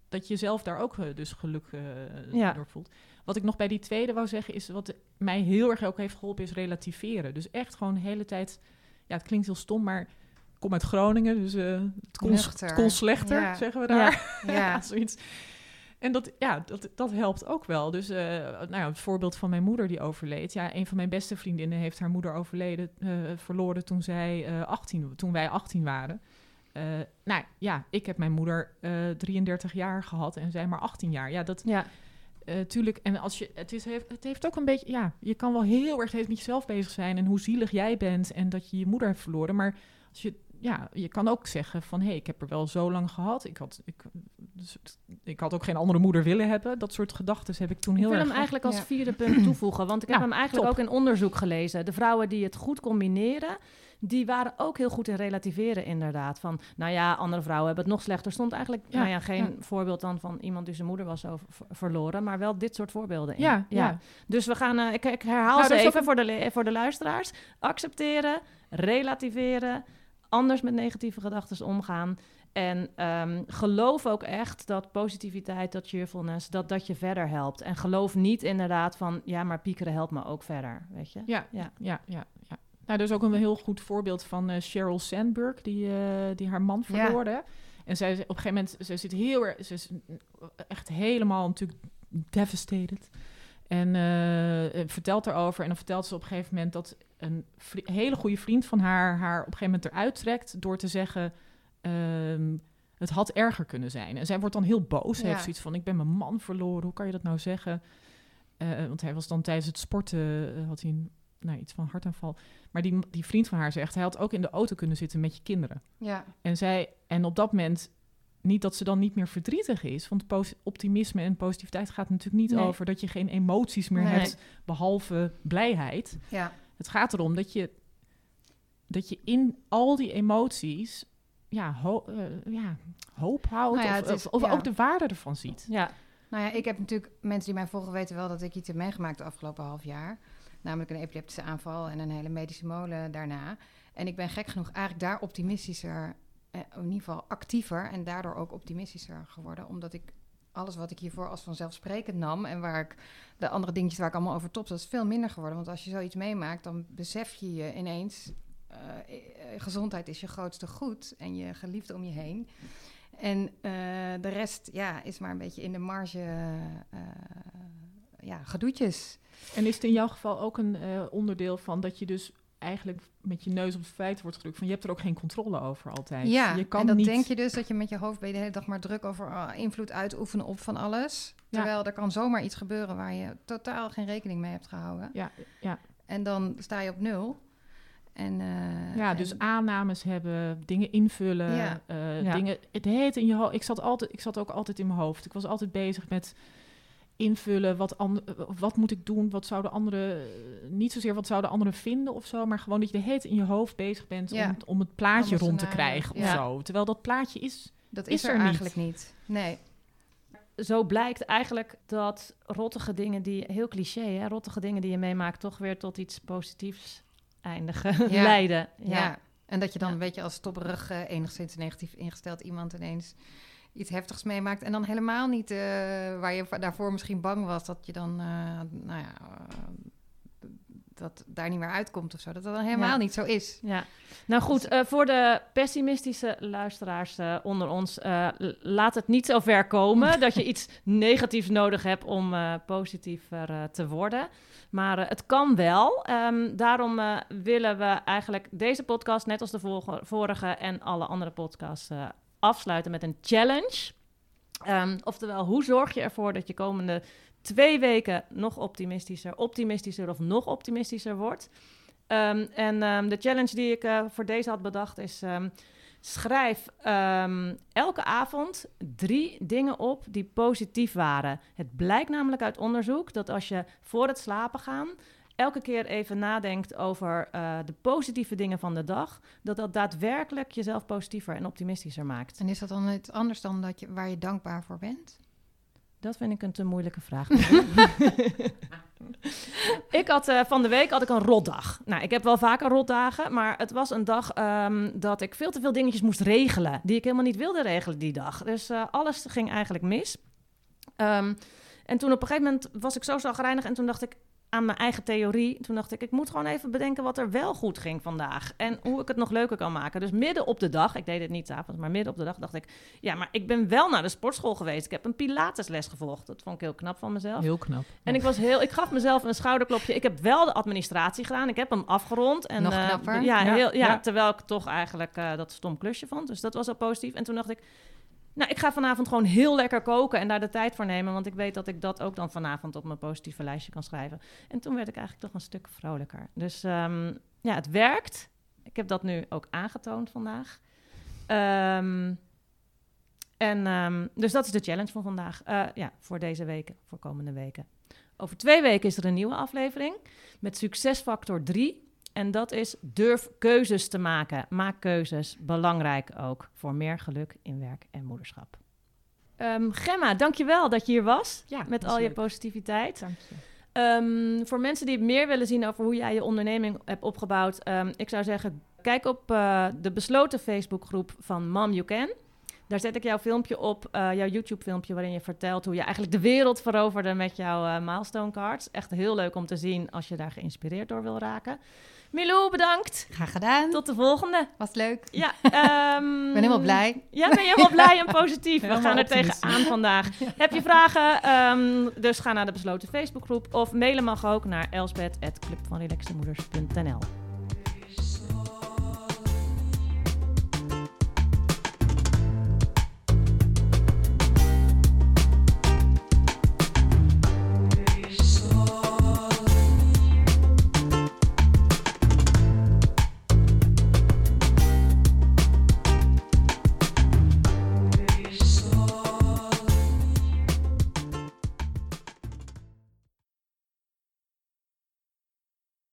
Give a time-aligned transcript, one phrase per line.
[0.09, 1.81] Dat je zelf daar ook eh, dus geluk eh,
[2.33, 2.53] Ja.
[2.53, 2.89] door voelt.
[3.25, 6.15] Wat ik nog bij die tweede wou zeggen, is wat mij heel erg ook heeft
[6.15, 7.35] geholpen, is relativeren.
[7.35, 8.61] Dus echt gewoon de hele tijd.
[9.07, 10.09] Ja, het klinkt heel stom, maar ik
[10.59, 13.55] kom uit Groningen, dus eh, het, kon, het kon slechter, Ja.
[13.55, 14.41] zeggen we daar.
[14.47, 14.53] Ja.
[14.53, 15.17] Ja, zoiets.
[15.99, 17.91] En dat, ja, dat, dat helpt ook wel.
[17.91, 20.53] Dus nou ja, het voorbeeld van mijn moeder die overleed.
[20.53, 22.91] Ja, een van mijn beste vriendinnen heeft haar moeder overleden,
[23.37, 26.21] verloren toen, zij, eh 18, toen wij 18 waren.
[26.73, 26.83] Eh,
[27.25, 31.31] nou ja, ik heb mijn moeder eh 33 jaar gehad en zij maar 18 jaar.
[31.31, 31.87] Ja, dat Ja,
[32.45, 33.01] eh, tuurlijk.
[33.03, 35.63] En als je, het, is, heeft, het heeft ook een beetje, ja, je kan wel
[35.63, 38.79] heel erg steeds met jezelf bezig zijn en hoe zielig jij bent en dat je
[38.79, 39.55] je moeder hebt verloren.
[39.55, 39.77] Maar
[40.11, 42.91] als je, ja, je kan ook zeggen van, hé, hey, ik heb er wel zo
[42.93, 43.45] lang gehad.
[43.45, 44.03] Ik had, ik,
[44.37, 44.77] dus,
[45.25, 46.79] ik had ook geen andere moeder willen hebben.
[46.79, 48.27] Dat soort gedachten heb ik toen ik heel wil erg.
[48.29, 48.83] hem eigenlijk als Ja.
[48.83, 49.87] vierde punt toevoegen.
[49.87, 50.77] Want ik heb hem eigenlijk top.
[50.79, 51.85] ook in onderzoek gelezen.
[51.85, 53.57] De vrouwen die het goed combineren,
[54.01, 56.41] die waren ook heel goed in relativeren inderdaad.
[56.41, 58.33] Van, nou ja, andere vrouwen hebben het nog slechter.
[58.33, 59.51] stond eigenlijk Ja, nou ja, geen ja.
[59.61, 62.23] voorbeeld dan van iemand die zijn moeder was over, ver- verloren.
[62.25, 63.43] Maar wel dit soort voorbeelden in.
[63.43, 63.99] Ja, ja.
[64.27, 66.73] Dus we gaan, eh, ik, ik herhaal Nou, ze even een- voor, de, voor de
[66.73, 67.31] luisteraars.
[67.59, 68.41] Accepteren,
[68.71, 69.85] relativeren,
[70.29, 72.19] anders met negatieve gedachten omgaan.
[72.53, 77.61] En ehm, geloof ook echt dat positiviteit, dat cheerfulness, dat dat je verder helpt.
[77.61, 81.23] En geloof niet inderdaad van, ja, maar piekeren helpt me ook verder, weet je?
[81.27, 81.73] Ja, Ja.
[81.79, 82.57] ja, ja, ja.
[82.87, 85.97] Nou, er is ook een heel goed voorbeeld van eh, Sheryl Sandberg, die, eh,
[86.35, 87.05] die haar man Ja.
[87.05, 87.45] verloorde.
[87.85, 89.89] En zij is- op een gegeven moment, ze zit heel erg, ze is
[90.69, 91.79] echt helemaal natuurlijk
[92.31, 93.11] devastated.
[93.69, 95.61] En eh, vertelt erover.
[95.61, 97.45] En dan vertelt ze op een gegeven moment dat een
[97.85, 101.33] hele goede vriend van haar haar op een gegeven moment eruit trekt door te zeggen.
[101.81, 102.57] ehm,
[102.95, 104.17] het had erger kunnen zijn.
[104.17, 105.21] En zij wordt dan heel boos.
[105.21, 105.27] Ja.
[105.27, 106.83] heeft zoiets van: Ik ben mijn man verloren.
[106.83, 107.83] Hoe kan je dat nou zeggen?
[108.57, 110.55] Eh, want hij was dan tijdens het sporten.
[110.57, 111.11] eh, had hij een,
[111.41, 112.37] nou, iets van hartaanval.
[112.71, 115.21] Maar die, die vriend van haar zegt: Hij had ook in de auto kunnen zitten
[115.21, 115.83] met je kinderen.
[115.97, 117.91] Ja, En, zij, en op dat moment,
[118.49, 120.09] niet dat ze dan niet meer verdrietig is.
[120.09, 120.25] Want
[120.63, 122.65] optimisme en positiviteit gaat natuurlijk niet Nee.
[122.67, 124.13] over dat je geen emoties meer Nee.
[124.13, 126.19] hebt, behalve blijheid.
[126.29, 126.53] ja.
[126.77, 127.71] Het gaat erom dat je,
[128.87, 131.05] dat je in al die emoties
[131.49, 132.77] ja, ho- eh, ja,
[133.15, 133.77] hoop houdt.
[133.77, 134.51] Nou ja, of is- of, of ja.
[134.53, 135.67] ook de waarde ervan ziet.
[135.69, 135.91] Ja,
[136.31, 138.77] Nou ja, ik heb natuurlijk mensen die mij volgen weten wel dat ik iets heb
[138.77, 140.19] meegemaakt de afgelopen half jaar.
[140.61, 143.57] Namelijk een epileptische aanval en een hele medische molen daarna.
[143.95, 146.17] En ik ben gek genoeg eigenlijk daar optimistischer,
[146.51, 149.69] eh, in ieder geval actiever en daardoor ook optimistischer geworden.
[149.69, 150.13] Omdat ik
[150.53, 152.95] alles wat ik hiervoor als vanzelfsprekend nam en waar ik
[153.37, 155.57] de andere dingetjes waar ik allemaal over top, dat is veel minder geworden.
[155.57, 158.33] Want als je zoiets meemaakt, dan besef je je ineens,
[158.67, 162.49] eh, eh, gezondheid is je grootste goed en je geliefde om je heen.
[163.19, 163.51] En
[164.21, 166.19] de rest ja, is maar een beetje in de marge
[166.91, 167.01] eh,
[168.21, 169.19] ja, gedoetjes.
[169.55, 170.77] En is het in jouw geval ook een
[171.11, 174.67] onderdeel van dat je dus eigenlijk met je neus op het feit wordt gedrukt van
[174.67, 176.29] je hebt er ook geen controle over altijd.
[176.29, 177.07] Ja, je kan en dat niet...
[177.07, 179.05] denk je dus dat je met je hoofd ben je de hele dag maar druk
[179.05, 181.35] over ah, invloed uitoefenen op van alles.
[181.51, 185.11] Terwijl er kan zomaar iets gebeuren waar je totaal geen rekening mee hebt gehouden.
[185.13, 185.31] Ja,
[185.61, 185.79] ja.
[186.07, 187.39] En dan sta je op nul.
[188.13, 191.81] En, eh, Ja, en- dus aannames hebben, dingen invullen, Ja.
[191.87, 192.35] eh, Ja.
[192.35, 192.57] dingen.
[192.73, 193.55] Het heet in je hoofd.
[193.55, 195.25] Ik zat altijd, ik zat ook altijd in mijn hoofd.
[195.25, 196.35] Ik was altijd bezig met
[197.19, 197.77] invullen.
[197.77, 198.23] Wat, an-
[198.59, 199.31] wat moet ik doen?
[199.31, 200.27] Wat zouden anderen
[200.69, 203.35] niet zozeer wat zouden anderen vinden of zo, maar gewoon dat je de heet in
[203.35, 204.49] je hoofd bezig bent Ja.
[204.49, 206.35] om, om het plaatje rond te krijgen of ja.
[206.35, 206.63] zo.
[206.63, 207.73] Terwijl dat plaatje is.
[207.91, 208.45] dat is is, er, er niet.
[208.45, 209.15] eigenlijk niet.
[209.27, 209.59] Nee.
[210.57, 215.41] zo blijkt eigenlijk dat rottige dingen die, heel cliché hè, rottige dingen die je meemaakt
[215.41, 217.03] toch weer tot iets positiefs
[217.41, 218.23] eindigen, Ja.
[218.23, 218.69] leiden.
[218.77, 219.19] Ja.
[219.47, 219.95] En dat je dan Ja.
[219.95, 223.15] een beetje als stopperig, eh, enigszins negatief ingesteld iemand ineens
[223.79, 224.63] iets heftigs meemaakt.
[224.63, 225.59] En dan helemaal niet eh,
[226.21, 228.27] waar je daarvoor misschien bang was dat je dan, eh,
[228.71, 230.49] nou ja, eh,
[230.95, 232.33] dat daar niet meer uitkomt of zo.
[232.33, 232.97] Dat dat dan helemaal Ja.
[232.97, 233.59] niet zo is.
[233.63, 233.85] Ja,
[234.27, 237.99] nou goed, voor de pessimistische luisteraars onder ons,
[238.61, 242.35] laat het niet zo ver komen dat je iets negatiefs nodig hebt om
[242.67, 244.29] positiever te worden.
[244.71, 246.05] Maar het kan wel.
[246.05, 251.91] Ehm, daarom willen we eigenlijk deze podcast, net als de vorige en alle andere podcasts,
[251.91, 252.09] eh,
[252.39, 253.93] afsluiten met een challenge.
[254.65, 257.03] Ehm, oftewel, hoe zorg je ervoor dat je komende
[257.43, 261.51] twee weken nog optimistischer, optimistischer of nog optimistischer wordt?
[262.07, 265.23] Ehm, en ehm, de challenge die ik eh, voor deze had bedacht is:
[266.01, 266.67] schrijf
[267.73, 268.65] elke avond
[268.97, 271.41] drie dingen op die positief waren.
[271.55, 274.89] Het blijkt namelijk uit onderzoek dat als je voor het slapen gaan
[275.39, 280.51] elke keer even nadenkt over eh, de positieve dingen van de dag, dat dat daadwerkelijk
[280.51, 282.39] jezelf positiever en optimistischer maakt.
[282.39, 285.19] En is dat dan iets anders dan dat je, waar je dankbaar voor bent?
[286.01, 287.29] Dat vind ik een te moeilijke vraag.
[290.01, 291.81] ik had eh, van de week had ik een rotdag.
[291.85, 295.51] Nou, ik heb wel vaker rotdagen, maar het was een dag ehm, dat ik veel
[295.51, 298.45] te veel dingetjes moest regelen die ik helemaal niet wilde regelen die dag.
[298.45, 300.17] Dus eh, alles ging eigenlijk mis.
[300.97, 301.35] Ehm,
[301.87, 304.17] en toen op een gegeven moment was ik zo zagrijnig en toen dacht ik
[304.51, 305.61] aan mijn eigen theorie.
[305.61, 308.53] Toen dacht ik, ik moet gewoon even bedenken wat er wel goed ging vandaag.
[308.57, 310.01] En hoe ik het nog leuker kan maken.
[310.01, 312.25] Dus midden op de dag, ik deed het niet 's avonds, maar midden op de
[312.25, 312.65] dag dacht ik...
[313.01, 314.85] Ja, maar ik ben wel naar de sportschool geweest.
[314.85, 316.27] Ik heb een pilatesles gevolgd.
[316.27, 317.43] Dat vond ik heel knap van mezelf.
[317.43, 317.85] Heel knap.
[318.03, 319.95] En ik, was heel, ik gaf mezelf een schouderklopje.
[319.95, 321.49] Ik heb wel de administratie gedaan.
[321.49, 322.47] Ik heb hem afgerond.
[322.47, 323.23] En, Nog eh, knapper.
[323.23, 324.01] ja, Ja, heel, ja, ja.
[324.01, 326.27] terwijl ik toch eigenlijk eh, dat stom klusje vond.
[326.27, 327.15] Dus dat was al positief.
[327.15, 327.59] En toen dacht ik,
[328.39, 331.13] nou, ik ga vanavond gewoon heel lekker koken en daar de tijd voor nemen.
[331.13, 334.21] Want ik weet dat ik dat ook dan vanavond op mijn positieve lijstje kan schrijven.
[334.49, 336.29] En toen werd ik eigenlijk toch een stuk vrolijker.
[336.35, 338.29] Dus ehm, ja, het werkt.
[338.63, 340.61] Ik heb dat nu ook aangetoond vandaag.
[341.27, 342.15] Ehm,
[343.37, 345.43] en ehm, dus dat is de challenge van vandaag.
[345.43, 347.67] Eh, ja, voor deze weken, voor komende weken.
[348.17, 349.95] Over twee weken is er een nieuwe aflevering
[350.41, 351.88] met succesfactor 3.
[352.13, 354.47] En dat is durf keuzes te maken.
[354.49, 355.37] Maak keuzes.
[355.41, 358.57] Belangrijk ook voor meer geluk in werk en moederschap.
[359.37, 363.01] Ehm, Gemma, dankjewel dat je hier was Ja, met al je positiviteit.
[363.01, 363.35] Dank je.
[363.73, 367.93] Ehm, voor mensen die meer willen zien over hoe jij je onderneming hebt opgebouwd, ehm,
[367.97, 372.13] ik zou zeggen, kijk op eh, de besloten Facebookgroep van Mom You Can.
[372.69, 376.13] Daar zet ik jouw filmpje op, eh, jouw YouTube-filmpje, waarin je vertelt hoe je eigenlijk
[376.13, 378.71] de wereld veroverde met jouw eh, milestone cards.
[378.71, 381.59] Echt heel leuk om te zien als je daar geïnspireerd door wil raken.
[382.11, 383.07] Milou, bedankt.
[383.11, 383.71] Graag gedaan.
[383.71, 384.49] Tot de volgende.
[384.59, 385.05] Was leuk.
[385.11, 387.03] Ja, ehm, Ik ben helemaal blij.
[387.11, 388.61] Ja, ben je helemaal blij en positief.
[388.63, 390.09] We gaan er tegenaan vandaag.
[390.37, 391.23] Heb je vragen?
[391.23, 396.99] Ehm, dus ga naar de besloten Facebookgroep of mailen mag ook naar elspet.clubvanrelaxemoeders.nl